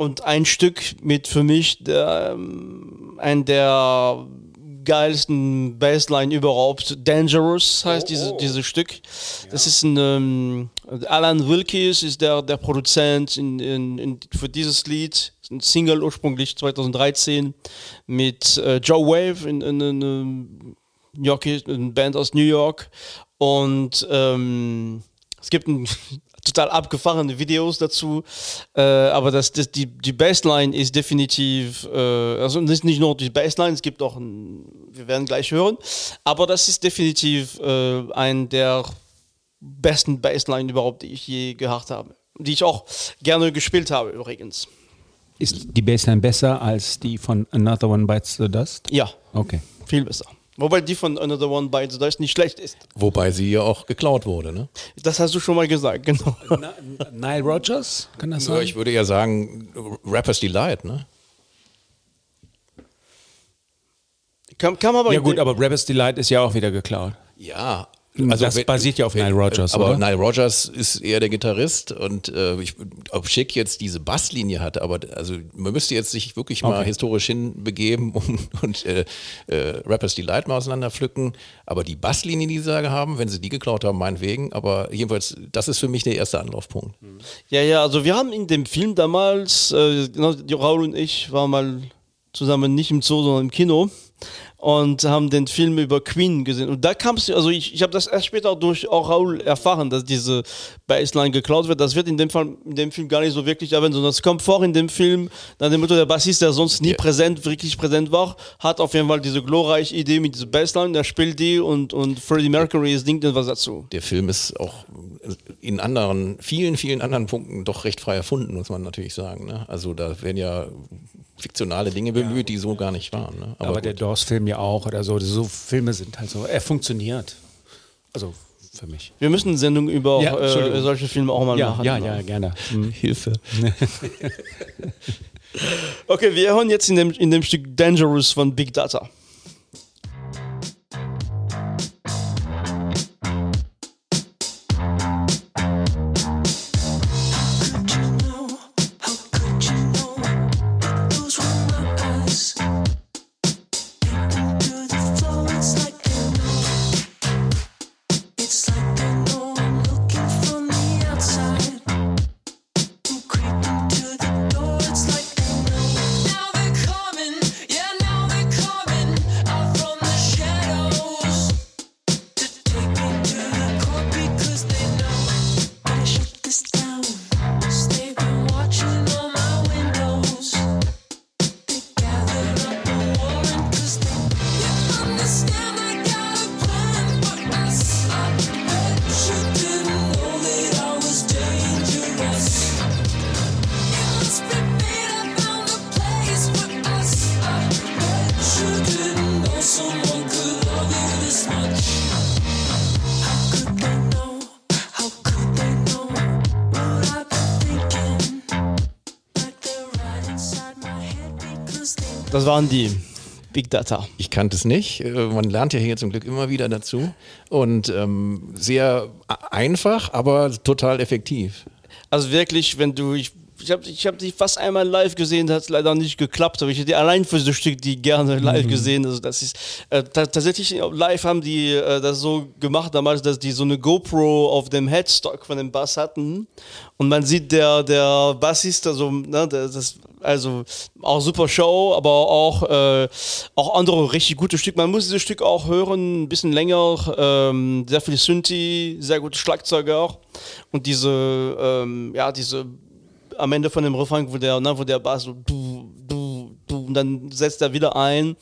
und 0.00 0.24
ein 0.24 0.46
Stück 0.46 0.80
mit 1.02 1.28
für 1.28 1.42
mich 1.42 1.84
der, 1.84 2.30
ähm, 2.32 3.18
ein 3.20 3.44
der 3.44 4.26
geilsten 4.82 5.78
Bassline 5.78 6.34
überhaupt. 6.34 7.06
Dangerous 7.06 7.84
heißt 7.84 8.08
diese, 8.08 8.34
dieses 8.40 8.64
Stück. 8.64 8.94
Das 9.50 9.66
ist 9.66 9.82
ein 9.82 9.98
ähm, 9.98 10.70
Alan 11.06 11.46
Wilkes 11.46 12.02
ist 12.02 12.22
der, 12.22 12.40
der 12.40 12.56
Produzent 12.56 13.36
in, 13.36 13.58
in, 13.60 13.98
in, 13.98 14.20
für 14.32 14.48
dieses 14.48 14.86
Lied. 14.86 15.34
Ein 15.50 15.60
Single 15.60 16.02
ursprünglich 16.02 16.56
2013 16.56 17.52
mit 18.06 18.56
äh, 18.56 18.76
Joe 18.78 19.04
Wave 19.06 19.46
in, 19.46 19.60
in, 19.60 19.80
in, 19.82 20.00
in 20.00 20.76
New 21.12 21.24
York, 21.24 21.44
eine 21.46 21.90
Band 21.90 22.16
aus 22.16 22.32
New 22.32 22.40
York. 22.40 22.88
Und 23.36 24.08
ähm, 24.10 25.02
es 25.42 25.50
gibt 25.50 25.68
ein 25.68 25.86
total 26.44 26.70
abgefahrene 26.70 27.38
Videos 27.38 27.78
dazu, 27.78 28.22
äh, 28.74 28.80
aber 28.80 29.30
das, 29.30 29.52
das, 29.52 29.70
die, 29.70 29.86
die 29.86 30.12
Bassline 30.12 30.74
ist 30.74 30.94
definitiv, 30.94 31.86
äh, 31.92 31.96
also 31.96 32.60
nicht, 32.60 32.84
nicht 32.84 33.00
nur 33.00 33.16
die 33.16 33.30
Bassline, 33.30 33.72
es 33.74 33.82
gibt 33.82 34.02
auch, 34.02 34.16
ein, 34.16 34.64
wir 34.90 35.06
werden 35.08 35.26
gleich 35.26 35.50
hören, 35.50 35.76
aber 36.24 36.46
das 36.46 36.68
ist 36.68 36.82
definitiv 36.82 37.58
äh, 37.60 38.10
ein 38.12 38.48
der 38.48 38.84
besten 39.60 40.20
Bassline 40.20 40.70
überhaupt, 40.70 41.02
die 41.02 41.12
ich 41.12 41.26
je 41.26 41.54
gehört 41.54 41.90
habe. 41.90 42.14
Die 42.38 42.52
ich 42.52 42.64
auch 42.64 42.84
gerne 43.22 43.52
gespielt 43.52 43.90
habe 43.90 44.10
übrigens. 44.10 44.66
Ist 45.38 45.66
die 45.76 45.82
Bassline 45.82 46.20
besser 46.20 46.60
als 46.60 46.98
die 46.98 47.18
von 47.18 47.46
Another 47.50 47.88
One 47.88 48.06
Bites 48.06 48.36
the 48.36 48.48
Dust? 48.48 48.88
Ja, 48.90 49.10
Okay. 49.32 49.60
viel 49.86 50.04
besser. 50.04 50.26
Wobei 50.56 50.80
die 50.82 50.94
von 50.94 51.16
Another 51.18 51.48
One 51.48 51.68
Bites 51.68 51.98
Dust 51.98 52.20
nicht 52.20 52.32
schlecht 52.32 52.58
ist. 52.58 52.76
Wobei 52.94 53.30
sie 53.30 53.50
ja 53.50 53.62
auch 53.62 53.86
geklaut 53.86 54.26
wurde, 54.26 54.52
ne? 54.52 54.68
Das 55.02 55.18
hast 55.18 55.34
du 55.34 55.40
schon 55.40 55.56
mal 55.56 55.66
gesagt, 55.68 56.04
genau. 56.04 56.36
Nile 57.12 57.42
Rogers? 57.42 58.08
Kann 58.18 58.30
das 58.30 58.46
Ja, 58.46 58.54
sein? 58.56 58.64
ich 58.64 58.74
würde 58.74 58.90
ja 58.90 59.04
sagen, 59.04 59.72
Rappers 60.04 60.40
Delight, 60.40 60.84
ne? 60.84 61.06
Kann, 64.58 64.78
kann 64.78 64.92
man 64.92 65.06
aber 65.06 65.14
ja 65.14 65.20
gut, 65.20 65.38
aber 65.38 65.58
Rappers 65.58 65.86
Delight 65.86 66.18
ist 66.18 66.28
ja 66.28 66.42
auch 66.42 66.52
wieder 66.52 66.70
geklaut. 66.70 67.14
Ja. 67.36 67.88
Das 68.16 68.64
basiert 68.64 68.98
ja 68.98 69.06
auf 69.06 69.14
Nile 69.14 69.30
Rodgers, 69.32 69.72
Aber 69.72 69.90
oder? 69.90 69.98
Nile 69.98 70.16
Rogers 70.16 70.64
ist 70.66 70.96
eher 70.96 71.20
der 71.20 71.28
Gitarrist 71.28 71.92
und 71.92 72.28
äh, 72.28 72.60
ich, 72.60 72.74
ob 73.12 73.28
Schick 73.28 73.54
jetzt 73.54 73.80
diese 73.80 74.00
Basslinie 74.00 74.58
hatte, 74.60 74.82
aber 74.82 74.98
also 75.14 75.36
man 75.54 75.72
müsste 75.72 75.94
jetzt 75.94 76.10
sich 76.10 76.34
wirklich 76.36 76.62
mal 76.62 76.80
Okay. 76.80 76.86
historisch 76.86 77.26
hinbegeben 77.26 78.10
und, 78.14 78.48
und 78.62 78.84
äh, 78.84 79.04
äh, 79.46 79.78
Rappers 79.86 80.16
Delight 80.16 80.48
mal 80.48 80.56
auseinanderpflücken. 80.56 81.34
Aber 81.66 81.84
die 81.84 81.94
Basslinie, 81.94 82.48
die 82.48 82.58
sie 82.58 82.66
da 82.70 82.90
haben, 82.90 83.18
wenn 83.18 83.28
sie 83.28 83.40
die 83.40 83.48
geklaut 83.48 83.84
haben, 83.84 83.98
meinetwegen. 83.98 84.52
Aber 84.52 84.92
jedenfalls, 84.92 85.36
das 85.52 85.68
ist 85.68 85.78
für 85.78 85.88
mich 85.88 86.02
der 86.02 86.16
erste 86.16 86.40
Anlaufpunkt. 86.40 86.96
Ja, 87.48 87.62
ja, 87.62 87.82
also 87.82 88.04
wir 88.04 88.16
haben 88.16 88.32
in 88.32 88.48
dem 88.48 88.66
Film 88.66 88.96
damals, 88.96 89.70
äh, 89.70 90.08
genau, 90.08 90.32
die 90.32 90.54
Raul 90.54 90.82
und 90.82 90.96
ich 90.96 91.30
waren 91.30 91.50
mal 91.50 91.82
zusammen 92.32 92.74
nicht 92.74 92.90
im 92.90 93.02
Zoo, 93.02 93.22
sondern 93.22 93.44
im 93.44 93.50
Kino 93.50 93.88
und 94.60 95.04
haben 95.04 95.30
den 95.30 95.46
Film 95.46 95.78
über 95.78 96.00
Queen 96.02 96.44
gesehen. 96.44 96.68
Und 96.68 96.84
da 96.84 96.92
kam 96.92 97.16
es, 97.16 97.30
also 97.30 97.48
ich, 97.48 97.72
ich 97.74 97.82
habe 97.82 97.92
das 97.92 98.06
erst 98.06 98.26
später 98.26 98.54
durch 98.54 98.86
auch 98.88 99.08
Raul 99.08 99.40
erfahren, 99.40 99.88
dass 99.88 100.04
diese 100.04 100.42
Bassline 100.86 101.30
geklaut 101.30 101.66
wird. 101.66 101.80
Das 101.80 101.94
wird 101.94 102.08
in 102.08 102.18
dem 102.18 102.28
Fall 102.28 102.48
in 102.66 102.74
dem 102.74 102.92
Film 102.92 103.08
gar 103.08 103.20
nicht 103.22 103.32
so 103.32 103.46
wirklich 103.46 103.72
erwähnt, 103.72 103.94
sondern 103.94 104.10
es 104.10 104.20
kommt 104.20 104.42
vor 104.42 104.62
in 104.62 104.74
dem 104.74 104.90
Film, 104.90 105.30
nach 105.58 105.70
dem 105.70 105.80
Motto, 105.80 105.94
der 105.94 106.04
Bassist, 106.04 106.42
der 106.42 106.52
sonst 106.52 106.82
nie 106.82 106.90
Ja. 106.90 106.96
präsent, 106.96 107.44
wirklich 107.46 107.78
präsent 107.78 108.12
war, 108.12 108.36
hat 108.58 108.80
auf 108.80 108.92
jeden 108.92 109.08
Fall 109.08 109.20
diese 109.20 109.42
glorreiche 109.42 109.94
Idee 109.96 110.20
mit 110.20 110.34
dieser 110.34 110.46
Bassline, 110.46 110.92
der 110.92 111.04
spielt 111.04 111.38
die 111.40 111.58
und, 111.58 111.94
und 111.94 112.20
Freddie 112.20 112.50
Mercury 112.50 112.98
singt 112.98 113.24
dann 113.24 113.34
was 113.34 113.46
dazu. 113.46 113.86
Der 113.92 114.02
Film 114.02 114.28
ist 114.28 114.60
auch 114.60 114.84
in 115.60 115.80
anderen, 115.80 116.36
vielen, 116.40 116.76
vielen 116.76 117.00
anderen 117.00 117.26
Punkten 117.26 117.64
doch 117.64 117.84
recht 117.84 118.00
frei 118.00 118.16
erfunden, 118.16 118.54
muss 118.54 118.68
man 118.68 118.82
natürlich 118.82 119.14
sagen. 119.14 119.46
Ne? 119.46 119.64
Also 119.68 119.94
da 119.94 120.20
werden 120.22 120.36
ja 120.36 120.66
fiktionale 121.38 121.90
Dinge 121.90 122.12
bemüht, 122.12 122.48
die 122.48 122.58
so 122.58 122.74
gar 122.74 122.90
nicht 122.92 123.12
waren. 123.12 123.38
Ne? 123.38 123.56
Aber, 123.58 123.74
gut. 123.74 123.84
der 123.86 123.94
Doors-Film 123.94 124.46
ja 124.50 124.58
auch 124.58 124.86
oder 124.86 125.02
so. 125.04 125.18
So 125.18 125.44
Filme 125.44 125.92
sind 125.92 126.18
halt 126.18 126.30
so. 126.30 126.44
Er 126.44 126.60
funktioniert. 126.60 127.36
Also 128.12 128.34
für 128.72 128.86
mich. 128.86 129.12
Wir 129.18 129.30
müssen 129.30 129.48
eine 129.48 129.58
Sendung 129.58 129.88
über 129.88 130.20
Ja, 130.22 130.36
äh, 130.36 130.44
Entschuldigung. 130.44 130.82
solche 130.82 131.08
Filme 131.08 131.32
auch 131.32 131.44
mal 131.44 131.58
Ja, 131.58 131.70
machen. 131.70 131.84
ja, 131.84 131.98
ja, 131.98 132.22
gerne. 132.22 132.52
Hm. 132.70 132.90
Hilfe. 132.90 133.32
Okay, 136.06 136.32
wir 136.34 136.54
hören 136.54 136.70
jetzt 136.70 136.88
in 136.88 136.94
dem, 136.96 137.10
in 137.10 137.30
dem 137.32 137.42
Stück 137.42 137.76
Dangerous 137.76 138.30
von 138.30 138.54
Big 138.54 138.72
Data. 138.72 139.08
Das 212.40 212.46
waren 212.46 212.70
die 212.70 212.90
Big 213.52 213.68
Data. 213.68 214.08
Ich 214.16 214.30
kannte 214.30 214.56
es 214.56 214.64
nicht. 214.64 215.04
Äh, 215.04 215.10
Man 215.10 215.44
lernt 215.44 215.74
ja 215.74 215.78
hier 215.78 215.98
zum 215.98 216.08
Glück 216.08 216.24
immer 216.24 216.48
wieder 216.48 216.70
dazu. 216.70 217.12
Und 217.50 217.90
ähm, 217.90 218.54
sehr 218.54 219.10
einfach, 219.50 220.14
aber 220.14 220.50
total 220.50 221.00
effektiv. 221.00 221.66
Also 222.08 222.30
wirklich, 222.30 222.78
wenn 222.78 222.94
du, 222.94 223.12
ich, 223.12 223.32
ich 223.62 223.70
habe 223.70 223.82
ich 223.86 224.06
hab 224.06 224.18
die 224.18 224.32
fast 224.32 224.58
einmal 224.58 224.86
live 224.86 225.14
gesehen, 225.14 225.46
das 225.46 225.64
hat 225.64 225.70
leider 225.70 225.94
nicht 225.94 226.18
geklappt, 226.18 226.62
aber 226.62 226.70
ich 226.70 226.78
hätte 226.78 226.86
die 226.86 226.94
allein 226.94 227.24
für 227.24 227.38
das 227.38 227.56
Stück 227.56 227.80
die 227.80 228.00
gerne 228.00 228.38
live 228.38 228.66
gesehen. 228.66 229.06
Also 229.06 229.20
das 229.20 229.42
ist 229.42 229.56
äh, 229.90 230.02
ta 230.02 230.26
tatsächlich 230.26 230.74
live 230.92 231.24
haben 231.24 231.40
die 231.40 231.72
äh, 231.72 232.00
das 232.00 232.20
so 232.20 232.48
gemacht 232.58 232.94
damals, 232.94 233.22
dass 233.22 233.38
die 233.38 233.52
so 233.52 233.62
eine 233.62 233.78
GoPro 233.78 234.50
auf 234.50 234.68
dem 234.68 234.88
Headstock 234.88 235.46
von 235.46 235.58
dem 235.58 235.70
Bass 235.70 235.96
hatten 235.96 236.46
und 236.96 237.08
man 237.08 237.24
sieht 237.24 237.52
der 237.52 237.82
der 237.82 238.34
Bassist, 238.34 238.86
also 238.86 239.10
ne, 239.10 239.48
das 239.48 239.98
also 240.22 240.64
auch 241.02 241.20
super 241.20 241.48
Show, 241.48 241.94
aber 241.96 242.10
auch, 242.10 242.62
äh, 242.68 243.08
auch 243.54 243.74
andere 243.78 244.12
richtig 244.12 244.36
gute 244.36 244.58
Stück. 244.58 244.76
Man 244.76 244.90
muss 244.90 245.04
dieses 245.04 245.22
Stück 245.22 245.42
auch 245.42 245.66
hören, 245.66 246.22
ein 246.22 246.28
bisschen 246.28 246.52
länger, 246.52 246.96
ähm, 247.16 247.86
sehr 247.88 248.00
viel 248.00 248.16
Synthi, 248.16 248.96
sehr 249.00 249.20
gute 249.20 249.38
Schlagzeuger 249.38 249.98
auch. 249.98 250.18
Und 250.70 250.86
diese, 250.86 251.56
ähm, 251.58 252.12
ja, 252.14 252.32
diese 252.32 252.66
am 253.40 253.52
Ende 253.52 253.70
von 253.70 253.82
dem 253.84 253.94
Refrain, 253.94 254.30
wo 254.32 254.38
der, 254.38 254.60
ne, 254.60 254.76
wo 254.76 254.84
der 254.84 254.98
Bass 254.98 255.24
so 255.24 255.32
du, 255.32 255.92
du, 256.06 256.56
du, 256.66 256.86
und 256.86 256.94
dann 256.94 257.30
setzt 257.30 257.62
er 257.62 257.72
wieder 257.72 257.96
ein. 257.96 258.36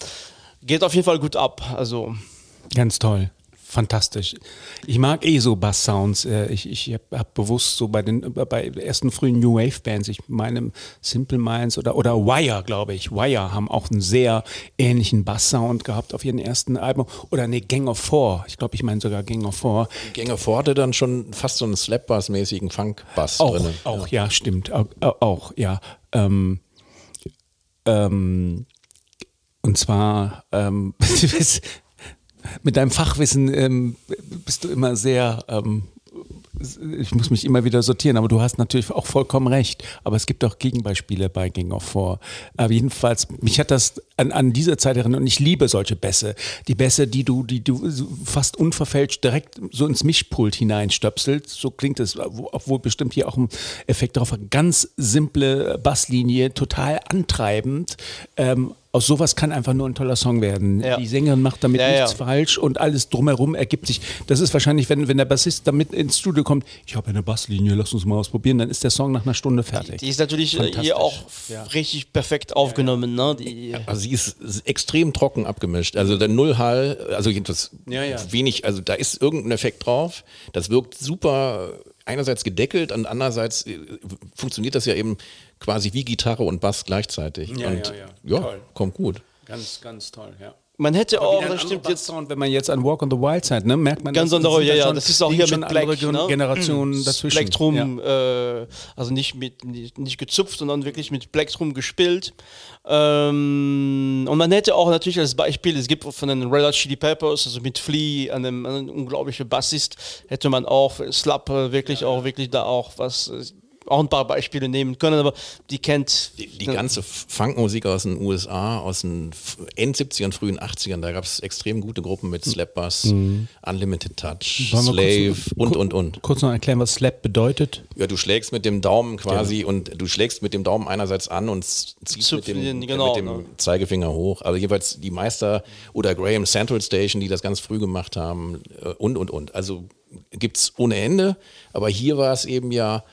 Geht 0.62 0.82
auf 0.82 0.94
jeden 0.94 1.04
Fall 1.04 1.18
gut 1.18 1.36
ab. 1.36 1.62
Also, 1.76 2.14
Ganz 2.74 2.98
toll. 2.98 3.30
Fantastisch. 3.70 4.34
Ich 4.86 4.98
mag 4.98 5.26
eh 5.26 5.40
so 5.40 5.54
Bass-Sounds. 5.54 6.24
Äh, 6.24 6.46
Ich, 6.50 6.66
ich 6.70 6.94
habe 6.94 7.18
hab 7.18 7.34
bewusst 7.34 7.76
so 7.76 7.88
bei 7.88 8.00
den 8.00 8.20
bei 8.32 8.68
ersten 8.68 9.10
frühen 9.10 9.40
New 9.40 9.56
Wave-Bands, 9.56 10.08
ich 10.08 10.20
meine 10.26 10.72
Simple 11.02 11.36
Minds 11.36 11.76
oder, 11.76 11.94
oder 11.94 12.16
Wire, 12.16 12.62
glaube 12.64 12.94
ich. 12.94 13.12
Wire 13.12 13.52
haben 13.52 13.70
auch 13.70 13.90
einen 13.90 14.00
sehr 14.00 14.42
ähnlichen 14.78 15.24
Bass-Sound 15.24 15.84
gehabt 15.84 16.14
auf 16.14 16.24
ihren 16.24 16.38
ersten 16.38 16.78
Album. 16.78 17.04
Oder 17.30 17.46
nee, 17.46 17.60
Gang 17.60 17.88
of 17.88 17.98
Four. 17.98 18.44
Ich 18.48 18.56
glaube, 18.56 18.74
ich 18.74 18.82
meine 18.82 19.02
sogar 19.02 19.22
Gang 19.22 19.44
of 19.44 19.56
Four. 19.56 19.90
Gänger 20.14 20.38
Forte 20.38 20.72
dann 20.72 20.94
schon 20.94 21.34
fast 21.34 21.58
so 21.58 21.66
einen 21.66 21.76
Slap-Bass-mäßigen 21.76 22.70
Funk-Bass 22.70 23.38
Auch, 23.38 23.58
drin. 23.58 23.74
auch 23.84 24.08
ja. 24.08 24.30
stimmt. 24.30 24.72
Auch, 24.72 24.86
auch 25.20 25.52
ja. 25.56 25.80
Ähm, 26.12 26.60
ähm, 27.84 28.64
und 29.60 29.76
zwar 29.76 30.44
ähm, 30.52 30.94
mit 32.62 32.76
deinem 32.76 32.90
Fachwissen 32.90 33.52
ähm, 33.52 33.96
bist 34.44 34.64
du 34.64 34.68
immer 34.68 34.96
sehr. 34.96 35.44
Ähm, 35.48 35.84
ich 36.98 37.14
muss 37.14 37.30
mich 37.30 37.44
immer 37.44 37.62
wieder 37.62 37.82
sortieren, 37.84 38.16
aber 38.16 38.26
du 38.26 38.40
hast 38.40 38.58
natürlich 38.58 38.90
auch 38.90 39.06
vollkommen 39.06 39.46
recht. 39.46 39.84
Aber 40.02 40.16
es 40.16 40.26
gibt 40.26 40.42
auch 40.42 40.58
Gegenbeispiele 40.58 41.28
bei 41.28 41.50
Gang 41.50 41.72
of 41.72 41.84
Four. 41.84 42.18
Aber 42.56 42.72
jedenfalls, 42.72 43.28
mich 43.40 43.60
hat 43.60 43.70
das 43.70 44.02
an, 44.16 44.32
an 44.32 44.52
diese 44.52 44.76
Zeit 44.76 44.96
erinnert 44.96 45.20
und 45.20 45.26
ich 45.28 45.38
liebe 45.38 45.68
solche 45.68 45.94
Bässe. 45.94 46.34
Die 46.66 46.74
Bässe, 46.74 47.06
die 47.06 47.22
du, 47.22 47.44
die 47.44 47.62
du 47.62 47.88
fast 48.24 48.56
unverfälscht 48.56 49.22
direkt 49.22 49.60
so 49.70 49.86
ins 49.86 50.02
Mischpult 50.02 50.56
hineinstöpselst. 50.56 51.48
So 51.50 51.70
klingt 51.70 52.00
es, 52.00 52.16
wo- 52.16 52.48
obwohl 52.50 52.80
bestimmt 52.80 53.14
hier 53.14 53.28
auch 53.28 53.36
ein 53.36 53.48
Effekt 53.86 54.16
drauf 54.16 54.32
hat. 54.32 54.50
Ganz 54.50 54.88
simple 54.96 55.78
Basslinie, 55.78 56.54
total 56.54 56.98
antreibend. 57.08 57.96
Ähm, 58.36 58.74
aus 58.90 59.06
sowas 59.06 59.36
kann 59.36 59.52
einfach 59.52 59.74
nur 59.74 59.86
ein 59.88 59.94
toller 59.94 60.16
Song 60.16 60.40
werden. 60.40 60.80
Ja. 60.80 60.96
Die 60.96 61.06
Sängerin 61.06 61.42
macht 61.42 61.62
damit 61.62 61.80
Ja, 61.80 61.88
nichts 61.90 62.12
ja. 62.18 62.24
falsch 62.24 62.56
und 62.56 62.80
alles 62.80 63.10
drumherum 63.10 63.54
ergibt 63.54 63.86
sich. 63.86 64.00
Das 64.28 64.40
ist 64.40 64.52
wahrscheinlich, 64.54 64.88
wenn, 64.88 65.08
wenn 65.08 65.18
der 65.18 65.26
Bassist 65.26 65.66
damit 65.66 65.92
ins 65.92 66.18
Studio 66.18 66.42
kommt, 66.42 66.64
ich 66.86 66.96
habe 66.96 67.08
eine 67.08 67.22
Basslinie, 67.22 67.74
lass 67.74 67.92
uns 67.92 68.06
mal 68.06 68.16
ausprobieren, 68.16 68.56
dann 68.58 68.70
ist 68.70 68.82
der 68.84 68.90
Song 68.90 69.12
nach 69.12 69.24
einer 69.24 69.34
Stunde 69.34 69.62
fertig. 69.62 70.00
die 70.00 70.08
ist 70.08 70.18
natürlich 70.18 70.58
äh, 70.58 70.72
hier 70.80 70.96
auch 70.96 71.14
Ja. 71.48 71.64
richtig 71.64 72.12
perfekt 72.14 72.56
aufgenommen. 72.56 73.14
Ne? 73.14 73.36
Die, 73.38 73.74
Also 73.86 74.00
sie 74.00 74.12
ist 74.12 74.36
extrem 74.64 75.12
trocken 75.12 75.44
abgemischt. 75.44 75.96
Also 75.96 76.16
der 76.16 76.28
Nullhall, 76.28 76.98
also 77.14 77.28
jedenfalls 77.28 77.70
Ja, 77.86 78.02
ja. 78.04 78.16
wenig, 78.32 78.64
also 78.64 78.80
da 78.80 78.94
ist 78.94 79.20
irgendein 79.20 79.52
Effekt 79.52 79.84
drauf. 79.84 80.24
Das 80.54 80.70
wirkt 80.70 80.94
super 80.96 81.72
einerseits 82.08 82.42
gedeckelt 82.42 82.90
und 82.90 83.06
andererseits 83.06 83.66
äh, 83.66 83.78
funktioniert 84.34 84.74
das 84.74 84.84
ja 84.86 84.94
eben 84.94 85.16
quasi 85.60 85.92
wie 85.92 86.04
Gitarre 86.04 86.42
und 86.42 86.60
Bass 86.60 86.84
gleichzeitig. 86.84 87.50
Ja, 87.50 87.68
und 87.68 87.86
ja, 87.86 87.94
ja. 87.94 88.06
ja, 88.24 88.40
Toll. 88.40 88.60
kommt 88.74 88.94
gut. 88.94 89.22
Ganz, 89.46 89.80
ganz 89.80 90.10
toll, 90.10 90.34
ja. 90.40 90.54
man 90.76 90.92
hätte 90.92 91.22
auch, 91.22 91.42
das 91.42 91.62
stimmt 91.62 91.88
jetzt, 91.88 92.06
Basssound, 92.06 92.28
wenn 92.28 92.38
man 92.38 92.50
jetzt 92.50 92.68
an 92.68 92.84
Walk 92.84 93.02
on 93.02 93.10
the 93.10 93.16
Wild 93.16 93.44
Side, 93.44 93.66
ne, 93.66 93.78
merkt 93.78 94.04
man 94.04 94.12
Ganz 94.12 94.30
das 94.30 94.36
andere, 94.36 94.62
ja, 94.62 94.74
ja, 94.74 94.92
das 94.92 95.08
ist 95.08 95.22
auch 95.22 95.32
hier 95.32 95.44
mit 95.46 95.54
andere 95.54 95.86
Black, 95.86 95.98
Gen- 95.98 96.12
ne? 96.12 96.26
Generationen 96.28 97.02
dazwischen. 97.02 97.34
Plektrum, 97.36 97.98
Ja. 97.98 98.60
äh, 98.62 98.66
also 98.94 99.10
nicht 99.12 99.34
mit 99.36 99.64
nicht, 99.64 99.96
nicht 99.98 100.18
gezupft, 100.18 100.58
sondern 100.58 100.84
wirklich 100.84 101.10
mit 101.10 101.32
Plektrum 101.32 101.72
gespielt. 101.72 102.34
Ähm, 102.90 104.26
und 104.28 104.38
man 104.38 104.50
hätte 104.50 104.74
auch 104.74 104.88
natürlich 104.88 105.18
als 105.18 105.34
Beispiel, 105.34 105.76
es 105.76 105.88
gibt 105.88 106.04
von 106.04 106.28
den 106.28 106.50
Red 106.50 106.64
Hot 106.64 106.74
Chili 106.74 106.96
Peppers, 106.96 107.46
also 107.46 107.60
mit 107.60 107.78
Flea, 107.78 108.32
einem, 108.32 108.64
einem 108.64 108.88
unglaublichen 108.88 109.46
Bassist, 109.46 109.96
hätte 110.28 110.48
man 110.48 110.64
auch 110.64 110.98
Slap 111.12 111.50
äh, 111.50 111.70
wirklich 111.70 112.04
auch 112.04 112.24
wirklich 112.24 112.48
da 112.48 112.62
auch 112.62 112.92
was 112.96 113.28
äh, 113.28 113.44
auch 113.90 114.00
ein 114.00 114.08
paar 114.08 114.26
Beispiele 114.26 114.68
nehmen 114.68 114.98
können, 114.98 115.18
aber 115.18 115.32
die 115.70 115.78
kennt 115.78 116.32
Die, 116.38 116.46
die 116.46 116.66
ganze 116.66 117.02
Funkmusik 117.02 117.86
aus 117.86 118.04
den 118.04 118.20
USA, 118.20 118.78
aus 118.78 119.00
den 119.02 119.30
End 119.76 119.96
70ern, 119.96 120.32
frühen 120.32 120.58
80ern, 120.58 121.00
da 121.00 121.12
gab 121.12 121.24
es 121.24 121.40
extrem 121.40 121.80
gute 121.80 122.02
Gruppen 122.02 122.30
mit 122.30 122.44
Slap 122.44 122.74
Bass, 122.74 123.04
Unlimited 123.62 124.16
Touch, 124.16 124.70
Mhm. 124.72 124.76
Wollen 124.76 124.84
Slave 124.84 125.34
kurz- 125.34 125.52
und, 125.56 125.76
und, 125.76 125.94
und. 125.94 126.22
Kurz 126.22 126.42
noch 126.42 126.50
erklären, 126.50 126.78
was 126.78 126.94
Slap 126.94 127.22
bedeutet. 127.22 127.84
Ja, 127.96 128.06
du 128.06 128.16
schlägst 128.16 128.52
mit 128.52 128.64
dem 128.64 128.80
Daumen 128.80 129.16
quasi 129.16 129.64
und 129.64 130.00
du 130.00 130.06
schlägst 130.06 130.42
mit 130.42 130.54
dem 130.54 130.64
Daumen 130.64 130.88
einerseits 130.88 131.28
an 131.28 131.48
und 131.48 131.64
ziehst 131.64 132.32
mit 132.32 132.46
dem, 132.46 132.80
genau, 132.80 133.08
mit 133.08 133.16
dem 133.16 133.24
ne? 133.24 133.44
Zeigefinger 133.56 134.12
hoch. 134.12 134.42
Also 134.42 134.56
jeweils 134.58 135.00
die 135.00 135.10
Meister 135.10 135.62
oder 135.92 136.14
Graham 136.14 136.44
Central 136.46 136.80
Station, 136.80 137.20
die 137.20 137.28
das 137.28 137.42
ganz 137.42 137.60
früh 137.60 137.78
gemacht 137.78 138.16
haben 138.16 138.62
äh, 138.82 138.88
und, 138.90 139.16
und, 139.16 139.30
und. 139.30 139.54
Also 139.54 139.84
gibt's 140.30 140.72
ohne 140.78 140.96
Ende, 140.96 141.36
aber 141.72 141.88
hier 141.88 142.16
war 142.16 142.32
es 142.32 142.44
eben 142.44 142.72
ja, 142.72 143.04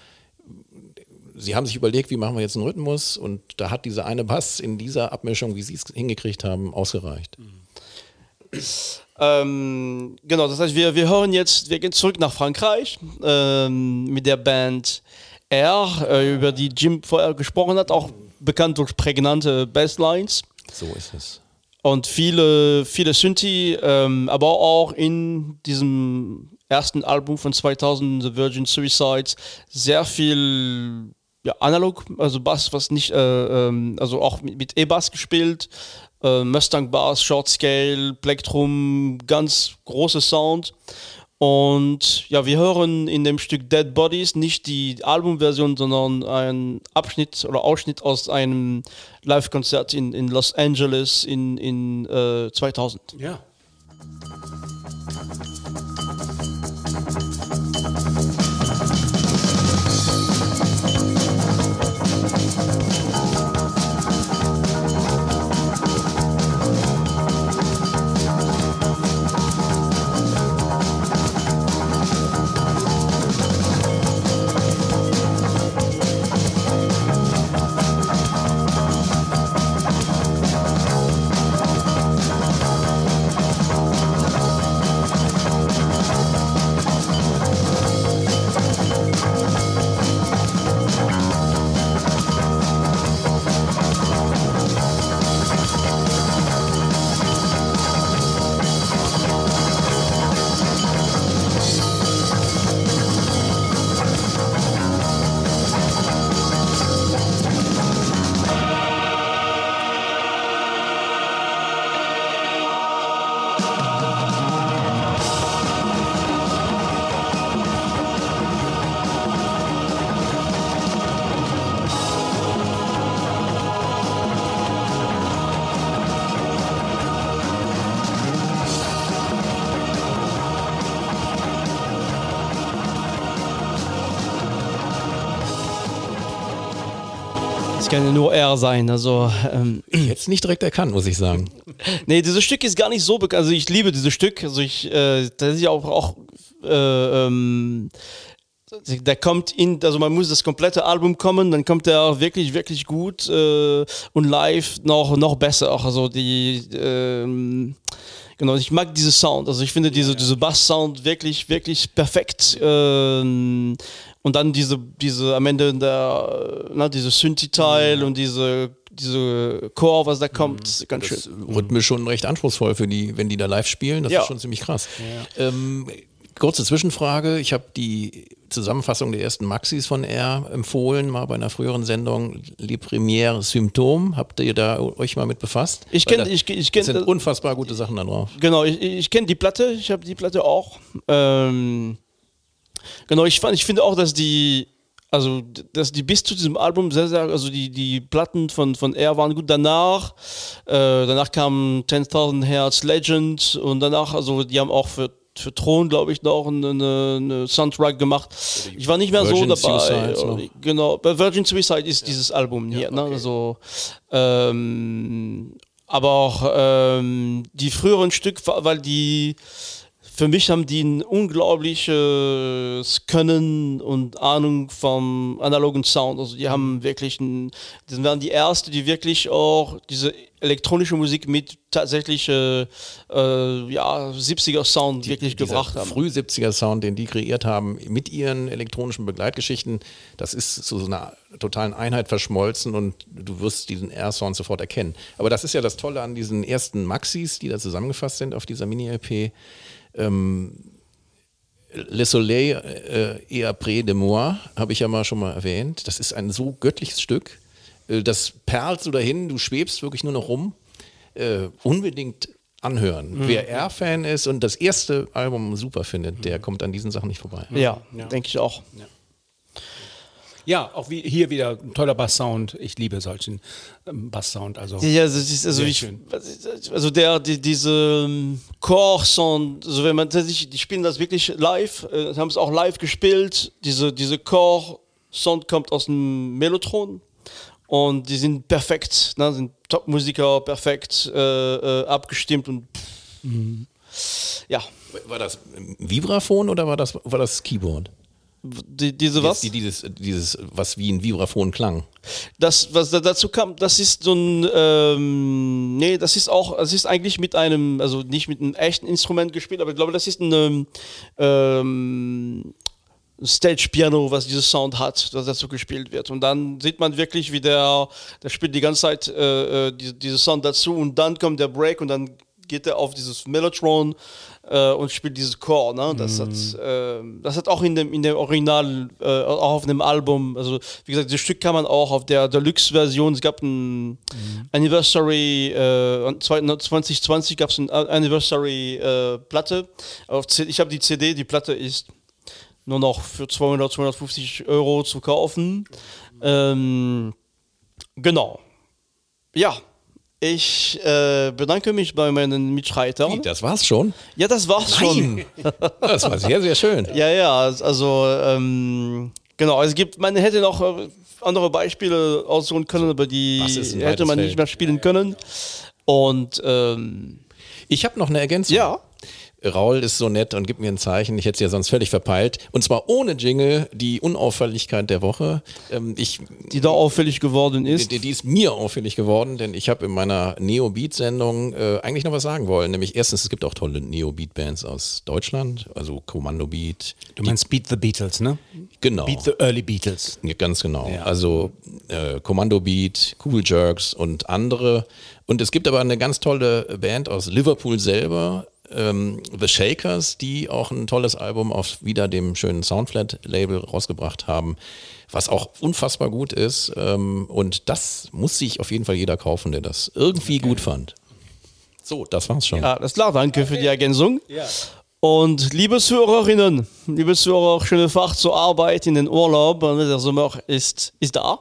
sie 1.37 1.55
haben 1.55 1.65
sich 1.65 1.75
überlegt, 1.75 2.09
wie 2.09 2.17
machen 2.17 2.35
wir 2.35 2.41
jetzt 2.41 2.55
einen 2.55 2.65
Rhythmus 2.65 3.17
und 3.17 3.41
da 3.57 3.69
hat 3.69 3.85
dieser 3.85 4.05
eine 4.05 4.23
Bass 4.23 4.59
in 4.59 4.77
dieser 4.77 5.11
Abmischung, 5.11 5.55
wie 5.55 5.61
sie 5.63 5.73
es 5.75 5.83
hingekriegt 5.93 6.43
haben, 6.43 6.73
ausgereicht. 6.73 7.37
Ähm, 9.19 10.17
genau, 10.23 10.47
das 10.47 10.59
heißt, 10.59 10.75
wir, 10.75 10.95
wir 10.95 11.09
hören 11.09 11.33
jetzt, 11.33 11.69
wir 11.69 11.79
gehen 11.79 11.91
zurück 11.91 12.19
nach 12.19 12.33
Frankreich 12.33 12.99
ähm, 13.23 14.05
mit 14.05 14.25
der 14.25 14.37
Band 14.37 15.03
R, 15.49 16.07
äh, 16.09 16.35
über 16.35 16.51
die 16.51 16.69
Jim 16.75 17.01
vorher 17.03 17.33
gesprochen 17.33 17.77
hat, 17.77 17.91
auch 17.91 18.09
bekannt 18.39 18.77
durch 18.77 18.95
prägnante 18.95 19.67
Basslines 19.67 20.43
So 20.71 20.87
ist 20.95 21.13
es. 21.13 21.41
und 21.81 22.07
viele, 22.07 22.85
viele 22.85 23.13
Synthi, 23.13 23.77
ähm, 23.81 24.29
aber 24.29 24.47
auch 24.47 24.91
in 24.93 25.59
diesem 25.65 26.49
ersten 26.67 27.03
Album 27.03 27.37
von 27.37 27.53
2000, 27.53 28.23
The 28.23 28.35
Virgin 28.35 28.65
Suicides, 28.65 29.35
sehr 29.69 30.03
viel 30.03 31.13
ja, 31.45 31.53
analog, 31.59 32.03
also 32.17 32.39
Bass, 32.39 32.73
was 32.73 32.89
nicht, 32.89 33.11
äh, 33.11 33.67
ähm, 33.67 33.97
also 33.99 34.19
auch 34.21 34.41
mit, 34.41 34.57
mit 34.57 34.77
E-Bass 34.77 35.11
gespielt, 35.11 35.69
äh, 36.23 36.43
Mustang 36.43 36.89
Bass, 36.89 37.21
Short 37.21 37.47
Scale, 37.47 38.15
Plektrum, 38.19 39.19
ganz 39.27 39.75
große 39.85 40.21
Sound. 40.21 40.73
Und 41.37 42.27
ja, 42.29 42.47
wir 42.47 42.57
hören 42.57 43.07
in 43.07 43.23
dem 43.23 43.37
Stück 43.37 43.69
Dead 43.69 43.93
Bodies 43.93 44.33
nicht 44.33 44.65
die 44.65 44.97
Albumversion, 45.03 45.77
sondern 45.77 46.23
einen 46.23 46.81
Abschnitt 46.95 47.45
oder 47.47 47.63
Ausschnitt 47.63 48.01
aus 48.01 48.27
einem 48.27 48.81
Live-Konzert 49.23 49.93
in, 49.93 50.13
in 50.13 50.29
Los 50.29 50.53
Angeles 50.53 51.25
in, 51.25 51.57
in 51.57 52.05
äh, 52.07 52.51
2000. 52.51 53.17
Ja. 53.19 53.39
Es 137.85 137.91
kann 137.91 138.03
ja 138.03 138.11
nur 138.11 138.33
er 138.33 138.57
sein. 138.57 138.89
Also, 138.89 139.31
ähm, 139.53 139.83
Jetzt 139.93 140.27
nicht 140.27 140.43
direkt 140.43 140.63
erkannt, 140.63 140.91
muss 140.91 141.05
ich 141.05 141.17
sagen. 141.17 141.51
nee, 142.07 142.23
dieses 142.23 142.43
Stück 142.43 142.63
ist 142.63 142.75
gar 142.75 142.89
nicht 142.89 143.03
so 143.03 143.19
bekannt. 143.19 143.43
Also, 143.43 143.51
ich 143.51 143.69
liebe 143.69 143.91
dieses 143.91 144.11
Stück. 144.11 144.43
Also, 144.43 144.59
ich, 144.59 144.91
äh, 144.91 145.29
das 145.37 145.57
ist 145.57 145.61
ja 145.61 145.69
auch, 145.69 145.85
auch 145.85 146.15
äh, 146.63 147.27
ähm, 147.27 147.91
der 148.87 149.15
kommt 149.17 149.51
in, 149.51 149.79
also 149.83 149.99
man 149.99 150.11
muss 150.11 150.29
das 150.29 150.43
komplette 150.43 150.83
Album 150.83 151.15
kommen, 151.19 151.51
dann 151.51 151.63
kommt 151.63 151.85
er 151.85 152.01
auch 152.01 152.19
wirklich, 152.19 152.55
wirklich 152.55 152.85
gut 152.85 153.29
äh, 153.29 153.85
und 154.13 154.23
live 154.23 154.77
noch, 154.81 155.15
noch 155.15 155.35
besser. 155.35 155.71
Auch 155.71 155.85
also 155.85 156.09
die, 156.09 156.67
ähm, 156.73 157.75
genau, 158.39 158.55
ich 158.55 158.71
mag 158.71 158.95
diese 158.95 159.11
Sound. 159.11 159.47
Also 159.47 159.61
ich 159.61 159.71
finde 159.71 159.91
diese, 159.91 160.15
diese 160.15 160.35
Bass-Sound 160.35 161.05
wirklich, 161.05 161.49
wirklich 161.49 161.93
perfekt. 161.93 162.57
Ähm, 162.59 163.77
und 164.25 164.35
dann 164.35 164.53
diese, 164.53 164.79
diese 164.99 165.35
am 165.35 165.45
Ende 165.45 165.71
der, 165.75 166.65
na, 166.73 166.89
diese 166.89 167.11
Synthi-Teil 167.11 168.03
und 168.03 168.17
diese, 168.17 168.71
diese 168.91 169.69
Chor, 169.75 170.07
was 170.07 170.17
da 170.17 170.27
kommt, 170.27 170.85
ganz 170.87 171.05
schön. 171.05 171.17
Das 171.17 171.55
rhythmisch 171.55 171.85
schon 171.85 172.07
recht 172.07 172.25
anspruchsvoll 172.25 172.73
für 172.73 172.87
die, 172.87 173.15
wenn 173.17 173.29
die 173.29 173.37
da 173.37 173.45
live 173.45 173.67
spielen. 173.67 174.01
Das 174.01 174.11
Ja. 174.11 174.21
ist 174.21 174.27
schon 174.27 174.39
ziemlich 174.39 174.61
krass. 174.61 174.87
Ähm, 175.37 175.85
kurze 176.39 176.65
Zwischenfrage. 176.65 177.37
Ich 177.39 177.53
habe 177.53 177.65
die 177.77 178.25
Zusammenfassung 178.49 179.11
der 179.11 179.21
ersten 179.21 179.45
Maxis 179.45 179.85
von 179.85 180.03
R 180.03 180.49
empfohlen, 180.51 181.07
mal 181.11 181.25
bei 181.25 181.35
einer 181.35 181.51
früheren 181.51 181.83
Sendung. 181.85 182.41
Les 182.57 182.77
Premières 182.79 183.41
Symptômes. 183.43 184.15
Habt 184.15 184.39
ihr 184.39 184.55
da 184.55 184.79
euch 184.79 185.15
mal 185.17 185.27
mit 185.27 185.37
befasst? 185.37 185.85
Ich 185.91 186.07
Weil 186.07 186.15
kenn- 186.15 186.25
da 186.25 186.31
ich- 186.31 186.49
ich 186.49 186.69
kenn- 186.71 186.83
sind 186.83 186.97
unfassbar 187.07 187.55
gute 187.55 187.75
Sachen 187.75 187.95
da 187.97 188.03
drauf. 188.03 188.31
Genau, 188.39 188.63
ich, 188.63 188.81
ich 188.81 189.09
kenne 189.11 189.27
die 189.27 189.35
Platte, 189.35 189.65
ich 189.77 189.91
habe 189.91 190.03
die 190.03 190.15
Platte 190.15 190.43
auch. 190.43 190.79
Ähm, 191.07 191.97
genau, 193.07 193.25
ich, 193.25 193.39
fand, 193.39 193.53
ich 193.55 193.65
finde 193.65 193.83
auch, 193.83 193.95
dass 193.95 194.13
die, 194.13 194.67
also 195.11 195.41
dass 195.73 195.91
die 195.91 196.03
bis 196.03 196.23
zu 196.23 196.35
diesem 196.35 196.57
Album 196.57 196.91
sehr, 196.91 197.07
sehr, 197.07 197.21
also 197.21 197.49
die, 197.49 197.69
die 197.69 198.01
Platten 198.01 198.49
von, 198.49 198.75
von 198.75 198.95
R 198.95 199.17
waren 199.17 199.35
gut. 199.35 199.49
Danach, 199.49 200.13
äh, 200.65 201.05
danach 201.05 201.31
kam 201.31 201.83
10.000 201.87 202.43
Hertz 202.43 202.83
Legend 202.83 203.55
und 203.55 203.79
danach, 203.79 204.13
also 204.13 204.43
die 204.43 204.59
haben 204.59 204.71
auch 204.71 204.87
für 204.87 205.09
für 205.37 205.53
Thron, 205.53 205.89
glaube 205.89 206.11
ich, 206.11 206.21
noch 206.23 206.47
eine, 206.47 206.69
eine, 206.69 207.47
Soundtrack 207.47 207.99
gemacht. 207.99 208.29
Ich 208.77 208.87
war 208.87 208.97
nicht 208.97 209.11
mehr 209.11 209.23
Virgin 209.23 209.49
so 209.49 209.55
dabei. 209.55 209.79
Suicides 209.79 210.23
noch. 210.23 210.39
Genau, 210.61 210.97
bei 210.97 211.17
Virgin 211.17 211.45
Suicide 211.45 211.87
ist 211.87 212.07
dieses 212.07 212.31
Album 212.31 212.71
hier. 212.71 212.89
Ne? 212.91 213.03
Also, 213.03 213.57
ähm, 214.11 215.55
aber 215.87 216.09
auch 216.09 216.51
ähm, 216.55 217.43
die 217.53 217.69
früheren 217.69 218.11
Stück, 218.11 218.41
weil 218.45 218.79
die 218.79 219.35
für 220.15 220.27
mich 220.29 220.49
haben 220.49 220.65
die 220.65 220.81
ein 220.81 221.01
unglaubliches 221.01 223.01
Können 223.05 223.81
und 223.81 224.21
Ahnung 224.21 224.69
vom 224.69 225.41
analogen 225.41 225.83
Sound. 225.83 226.19
Also 226.19 226.37
die 226.37 226.47
haben 226.47 226.83
wirklich, 226.83 227.19
ein, 227.19 227.51
das 227.89 228.01
waren 228.01 228.21
die 228.21 228.29
erste, 228.29 228.71
die 228.71 228.85
wirklich 228.85 229.27
auch 229.29 229.77
diese 229.89 230.13
elektronische 230.39 230.95
Musik 230.95 231.27
mit 231.27 231.57
tatsächlich 231.69 232.29
äh, 232.29 232.61
äh, 232.61 232.67
ja, 233.09 234.11
70er 234.11 234.63
Sound 234.63 235.05
wirklich 235.07 235.35
Dieser 235.35 235.47
gebracht 235.47 235.75
haben. 235.75 235.89
Früh 235.89 236.07
70er 236.07 236.53
Sound, 236.53 236.85
den 236.85 236.95
die 236.95 237.05
kreiert 237.05 237.43
haben, 237.43 237.77
mit 237.89 238.07
ihren 238.09 238.47
elektronischen 238.47 239.05
Begleitgeschichten, 239.05 239.81
das 240.15 240.33
ist 240.33 240.63
zu 240.63 240.79
so 240.79 240.85
einer 240.85 241.17
totalen 241.39 241.73
Einheit 241.73 242.07
verschmolzen 242.07 242.75
und 242.75 242.95
du 243.07 243.41
wirst 243.41 243.67
diesen 243.69 243.91
R-Sound 243.91 244.37
sofort 244.37 244.61
erkennen. 244.61 244.95
Aber 245.17 245.29
das 245.29 245.43
ist 245.43 245.53
ja 245.53 245.61
das 245.61 245.75
Tolle 245.75 246.01
an 246.01 246.15
diesen 246.15 246.45
ersten 246.45 246.85
Maxis, 246.85 247.39
die 247.39 247.49
da 247.49 247.59
zusammengefasst 247.59 248.19
sind 248.19 248.33
auf 248.33 248.45
dieser 248.45 248.65
Mini-LP. 248.65 249.33
Ähm, 249.97 250.51
Le 251.73 252.05
Soleil 252.05 252.61
äh, 252.89 253.19
et 253.29 253.43
après 253.43 253.83
de 253.83 253.93
moi, 253.93 254.37
habe 254.55 254.71
ich 254.71 254.79
ja 254.79 254.87
mal 254.87 255.03
schon 255.03 255.19
mal 255.19 255.33
erwähnt. 255.33 255.87
Das 255.87 255.99
ist 255.99 256.13
ein 256.13 256.31
so 256.31 256.55
göttliches 256.59 257.01
Stück. 257.01 257.39
Äh, 257.87 258.01
das 258.01 258.31
perlt 258.45 258.81
so 258.81 258.91
dahin, 258.91 259.27
du 259.29 259.37
schwebst 259.37 259.81
wirklich 259.83 260.03
nur 260.03 260.13
noch 260.13 260.27
rum. 260.29 260.53
Äh, 261.15 261.49
unbedingt 261.63 262.29
anhören. 262.61 263.27
Wer 263.27 263.47
R-Fan 263.47 264.05
ist 264.05 264.27
und 264.27 264.43
das 264.43 264.55
erste 264.55 265.07
Album 265.13 265.55
super 265.55 265.83
findet, 265.83 266.25
der 266.25 266.39
kommt 266.39 266.63
an 266.63 266.71
diesen 266.71 266.91
Sachen 266.91 267.07
nicht 267.07 267.19
vorbei. 267.19 267.45
Ja, 267.51 267.81
denke 268.11 268.27
ich 268.27 268.37
auch. 268.39 268.63
Ja, 268.77 268.85
auch 270.73 270.89
wie, 270.89 271.01
hier 271.01 271.29
wieder 271.29 271.57
ein 271.61 271.73
toller 271.73 271.95
Bass-Sound. 271.95 272.55
Ich 272.59 272.77
liebe 272.77 273.01
solchen 273.01 273.41
ähm, 273.87 274.09
Bass-Sound. 274.11 274.57
Also, 274.57 274.77
Ja, 274.77 275.03
das 275.03 275.15
ist 275.15 275.45
also 275.45 275.61
Sehr 275.61 275.67
ich, 275.69 275.77
schön. 275.79 276.01
also 276.71 276.89
der 276.91 277.19
die, 277.19 277.41
diese 277.41 278.05
ähm, 278.07 278.39
Chor-Sound, 278.59 279.65
also 279.65 279.83
wenn 279.83 279.95
man 279.95 280.09
tatsächlich, 280.09 280.49
die 280.49 280.57
spielen 280.57 280.83
das 280.83 280.99
wirklich 280.99 281.33
live, 281.37 281.87
äh, 281.91 282.13
haben 282.15 282.29
es 282.29 282.37
auch 282.37 282.51
live 282.51 282.77
gespielt. 282.77 283.51
Diese 283.63 283.91
diese 283.91 284.19
Chor-Sound 284.19 285.47
kommt 285.47 285.71
aus 285.71 285.85
dem 285.85 286.37
Mellotron 286.37 287.01
und 287.67 288.07
die 288.07 288.17
sind 288.17 288.47
perfekt, 288.47 289.13
ne, 289.17 289.33
sind 289.33 289.51
Top-Musiker, 289.69 290.41
perfekt 290.41 291.11
äh, 291.13 291.55
äh, 291.55 291.85
abgestimmt 291.87 292.47
und 292.47 292.67
pff, 293.91 294.45
ja, 294.47 294.61
War 295.07 295.17
das 295.19 295.39
Vibraphon 295.79 296.49
oder 296.49 296.67
war 296.67 296.77
das, 296.77 296.93
war 297.03 297.17
das 297.19 297.41
Keyboard? 297.41 297.89
Die, 298.67 298.97
diese 298.97 299.23
was? 299.23 299.41
Die, 299.41 299.49
dieses, 299.49 299.85
dieses, 299.97 300.37
was 300.51 300.77
wie 300.77 300.91
ein 300.91 301.03
Vibraphon 301.03 301.51
klang. 301.51 301.83
Das, 302.39 302.73
was 302.73 302.91
da 302.91 302.99
dazu 302.99 303.29
kam, 303.29 303.55
das 303.55 303.79
ist 303.79 304.03
so 304.03 304.13
ein, 304.13 304.47
ähm, 304.53 305.77
nee, 305.77 305.97
das 305.97 306.15
ist 306.15 306.29
auch, 306.29 306.57
das 306.57 306.73
ist 306.73 306.85
eigentlich 306.85 307.19
mit 307.19 307.35
einem, 307.35 307.81
also 307.81 308.01
nicht 308.01 308.27
mit 308.27 308.41
einem 308.41 308.53
echten 308.55 308.87
Instrument 308.87 309.33
gespielt, 309.33 309.61
aber 309.61 309.71
ich 309.71 309.75
glaube, 309.75 309.91
das 309.91 310.07
ist 310.07 310.21
ein 310.21 310.31
ähm, 310.31 310.67
ähm, 311.17 312.53
Stage-Piano, 313.23 314.11
was 314.11 314.27
dieses 314.27 314.49
Sound 314.49 314.77
hat, 314.77 315.13
das 315.13 315.25
dazu 315.25 315.47
gespielt 315.47 315.91
wird. 315.91 316.11
Und 316.11 316.21
dann 316.21 316.59
sieht 316.59 316.79
man 316.79 316.97
wirklich, 316.97 317.31
wie 317.31 317.41
der, 317.41 317.87
der 318.21 318.29
spielt 318.29 318.53
die 318.53 318.61
ganze 318.61 318.81
Zeit 318.81 319.07
äh, 319.07 319.67
äh, 319.67 319.71
die, 319.71 319.97
dieses 319.97 320.23
Sound 320.23 320.43
dazu 320.43 320.75
und 320.75 320.99
dann 320.99 321.17
kommt 321.17 321.39
der 321.39 321.47
Break 321.47 321.81
und 321.81 321.87
dann 321.87 322.09
geht 322.47 322.67
er 322.67 322.77
auf 322.77 322.93
dieses 322.93 323.27
Mellotron 323.27 323.95
äh, 324.47 324.71
und 324.71 324.91
spielt 324.91 325.17
dieses 325.17 325.39
Chor. 325.39 325.73
Ne? 325.73 325.93
Das, 325.97 326.19
hat, 326.19 326.29
äh, 326.29 327.01
das 327.21 327.37
hat 327.37 327.47
auch 327.47 327.61
in 327.63 327.75
dem, 327.75 327.93
in 327.93 328.03
dem 328.03 328.15
Original, 328.15 328.89
äh, 328.99 329.23
auch 329.23 329.53
auf 329.53 329.65
dem 329.65 329.81
Album, 329.81 330.37
also 330.37 330.59
wie 330.85 330.91
gesagt, 330.91 331.11
das 331.11 331.19
Stück 331.19 331.41
kann 331.41 331.53
man 331.53 331.65
auch 331.65 331.91
auf 331.91 332.05
der 332.05 332.27
Deluxe-Version, 332.27 333.13
es 333.13 333.21
gab 333.21 333.41
ein 333.41 333.97
Anniversary, 334.51 335.47
äh, 335.47 336.19
2020 336.19 337.37
gab 337.37 337.49
es 337.49 337.59
eine 337.59 337.71
Anniversary-Platte. 337.71 339.67
ich 340.47 340.59
habe 340.59 340.69
die 340.69 340.79
CD, 340.79 341.13
die 341.13 341.23
Platte 341.23 341.53
ist 341.53 341.87
nur 342.65 342.79
noch 342.79 343.01
für 343.01 343.27
200, 343.27 343.71
250 343.71 344.47
Euro 344.47 344.83
zu 344.83 344.99
kaufen. 344.99 345.65
Ähm, 346.21 347.13
genau. 347.95 348.39
Ja, 349.35 349.57
ich 350.33 350.79
äh, 350.83 351.31
bedanke 351.31 351.73
mich 351.73 351.93
bei 351.95 352.11
meinen 352.11 352.53
Mitstreitern. 352.53 353.21
Das 353.21 353.41
war's 353.43 353.65
schon. 353.65 353.93
Ja, 354.15 354.27
das 354.27 354.47
war's 354.47 354.75
schon. 354.75 355.15
Nein. 355.15 355.25
Das 355.81 356.03
war 356.03 356.17
sehr, 356.17 356.41
sehr 356.41 356.55
schön. 356.55 356.87
Ja, 356.93 357.09
ja, 357.09 357.39
also 357.39 358.05
ähm, 358.23 359.11
genau, 359.37 359.61
es 359.63 359.75
gibt, 359.75 359.99
man 359.99 360.15
hätte 360.15 360.41
noch 360.41 360.61
äh, 360.61 360.89
andere 361.21 361.49
Beispiele 361.49 362.23
aussuchen 362.27 362.65
können, 362.65 362.89
aber 362.89 363.07
die 363.07 363.41
hätte 363.79 364.05
man 364.05 364.17
Feld? 364.17 364.27
nicht 364.27 364.37
mehr 364.37 364.47
spielen 364.47 364.81
können. 364.81 365.15
Und 365.85 366.41
ähm, 366.43 367.19
Ich 367.67 367.85
habe 367.85 367.99
noch 367.99 368.09
eine 368.09 368.19
Ergänzung. 368.19 368.55
ja, 368.55 368.79
Raul 369.45 369.83
ist 369.83 369.97
so 369.97 370.09
nett 370.09 370.33
und 370.33 370.47
gibt 370.47 370.59
mir 370.59 370.67
ein 370.67 370.77
Zeichen. 370.77 371.17
Ich 371.17 371.25
hätte 371.25 371.35
es 371.35 371.39
ja 371.39 371.49
sonst 371.49 371.69
völlig 371.69 371.89
verpeilt. 371.89 372.39
Und 372.51 372.63
zwar 372.63 372.89
ohne 372.89 373.13
Jingle, 373.13 373.69
die 373.73 374.01
Unauffälligkeit 374.01 374.89
der 374.89 375.01
Woche. 375.01 375.41
Ähm, 375.71 375.95
ich, 375.97 376.19
die 376.51 376.61
da 376.61 376.69
auffällig 376.69 377.19
geworden 377.19 377.65
ist. 377.65 377.91
die, 377.91 377.99
die 377.99 378.09
ist 378.09 378.23
mir 378.23 378.53
auffällig 378.53 378.95
geworden, 378.95 379.37
denn 379.37 379.53
ich 379.53 379.69
habe 379.69 379.85
in 379.85 379.91
meiner 379.91 380.35
Neo-Beat-Sendung 380.39 381.53
äh, 381.53 381.79
eigentlich 381.83 382.03
noch 382.03 382.11
was 382.11 382.23
sagen 382.23 382.47
wollen. 382.47 382.71
Nämlich 382.71 382.95
erstens, 382.95 383.23
es 383.23 383.29
gibt 383.29 383.45
auch 383.45 383.53
tolle 383.53 383.81
Neo-Beat-Bands 383.81 384.65
aus 384.65 385.03
Deutschland, 385.05 385.65
also 385.75 386.01
Kommando 386.05 386.47
Beat. 386.47 386.95
du 387.15 387.23
meinst 387.23 387.49
Beat 387.49 387.67
the 387.67 387.75
Beatles, 387.75 388.19
ne? 388.19 388.37
Genau. 388.81 389.05
Beat 389.05 389.23
the 389.23 389.31
Early 389.39 389.61
Beatles. 389.61 390.19
Ja, 390.23 390.33
ganz 390.33 390.61
genau. 390.61 390.89
Also 391.03 391.51
äh, 391.87 392.19
Kommando 392.21 392.59
Beat, 392.59 393.15
Cool 393.23 393.41
Jerks 393.43 393.93
und 393.93 394.29
andere. 394.29 394.85
Und 395.25 395.41
es 395.41 395.51
gibt 395.51 395.67
aber 395.67 395.79
eine 395.79 395.97
ganz 395.97 396.19
tolle 396.19 396.77
Band 396.79 397.09
aus 397.09 397.27
Liverpool 397.27 397.79
selber, 397.79 398.47
ähm, 398.71 399.21
The 399.37 399.47
Shakers, 399.47 400.17
die 400.17 400.49
auch 400.49 400.71
ein 400.71 400.87
tolles 400.87 401.15
Album 401.15 401.51
auf 401.51 401.77
wieder 401.81 402.07
dem 402.07 402.35
schönen 402.35 402.63
Soundflat-Label 402.63 403.59
rausgebracht 403.59 404.27
haben, 404.27 404.57
was 405.11 405.29
auch 405.29 405.49
unfassbar 405.59 406.09
gut 406.09 406.33
ist. 406.33 406.71
Ähm, 406.75 407.25
und 407.25 407.69
das 407.69 408.09
muss 408.11 408.37
sich 408.37 408.59
auf 408.59 408.71
jeden 408.71 408.85
Fall 408.85 408.95
jeder 408.95 409.17
kaufen, 409.17 409.51
der 409.51 409.61
das 409.61 409.91
irgendwie 409.95 410.39
gut 410.39 410.59
fand. 410.59 410.95
So, 411.83 412.05
das 412.05 412.29
war's 412.29 412.47
schon. 412.47 412.61
Ja, 412.61 412.75
das 412.75 412.91
ist 412.91 412.95
klar, 412.95 413.11
danke 413.11 413.45
für 413.45 413.57
die 413.57 413.67
Ergänzung. 413.67 414.19
Und 414.99 415.53
liebe 415.53 415.79
Zuhörerinnen, 415.79 416.65
liebe 416.87 417.15
Zuhörer, 417.15 417.63
schöne 417.63 417.89
Fahrt 417.89 418.17
zur 418.17 418.35
Arbeit 418.35 418.87
in 418.87 418.95
den 418.95 419.07
Urlaub. 419.07 419.59
Der 419.59 419.99
Sommer 419.99 420.31
ist, 420.47 420.93
ist 420.99 421.15
da. 421.15 421.39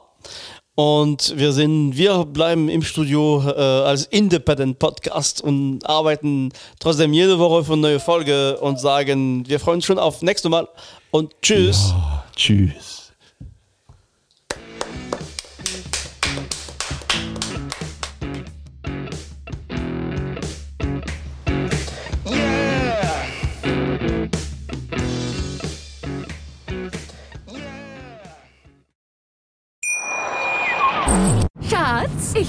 Und 0.75 1.33
wir 1.37 1.53
sind, 1.53 1.95
wir 1.95 2.25
bleiben 2.25 2.67
im 2.67 2.81
Studio 2.81 3.41
äh, 3.47 3.51
als 3.51 4.05
Independent 4.07 4.77
Podcast 4.77 5.41
und 5.41 5.85
arbeiten 5.85 6.51
trotzdem 6.79 7.13
jede 7.13 7.39
Woche 7.39 7.63
für 7.63 7.73
eine 7.73 7.81
neue 7.81 7.99
Folge 8.01 8.57
und 8.59 8.77
sagen, 8.77 9.47
wir 9.47 9.61
freuen 9.61 9.75
uns 9.75 9.85
schon 9.85 9.99
auf 9.99 10.21
nächste 10.21 10.49
Mal 10.49 10.67
und 11.11 11.33
tschüss. 11.41 11.93
Tschüss. 12.35 12.94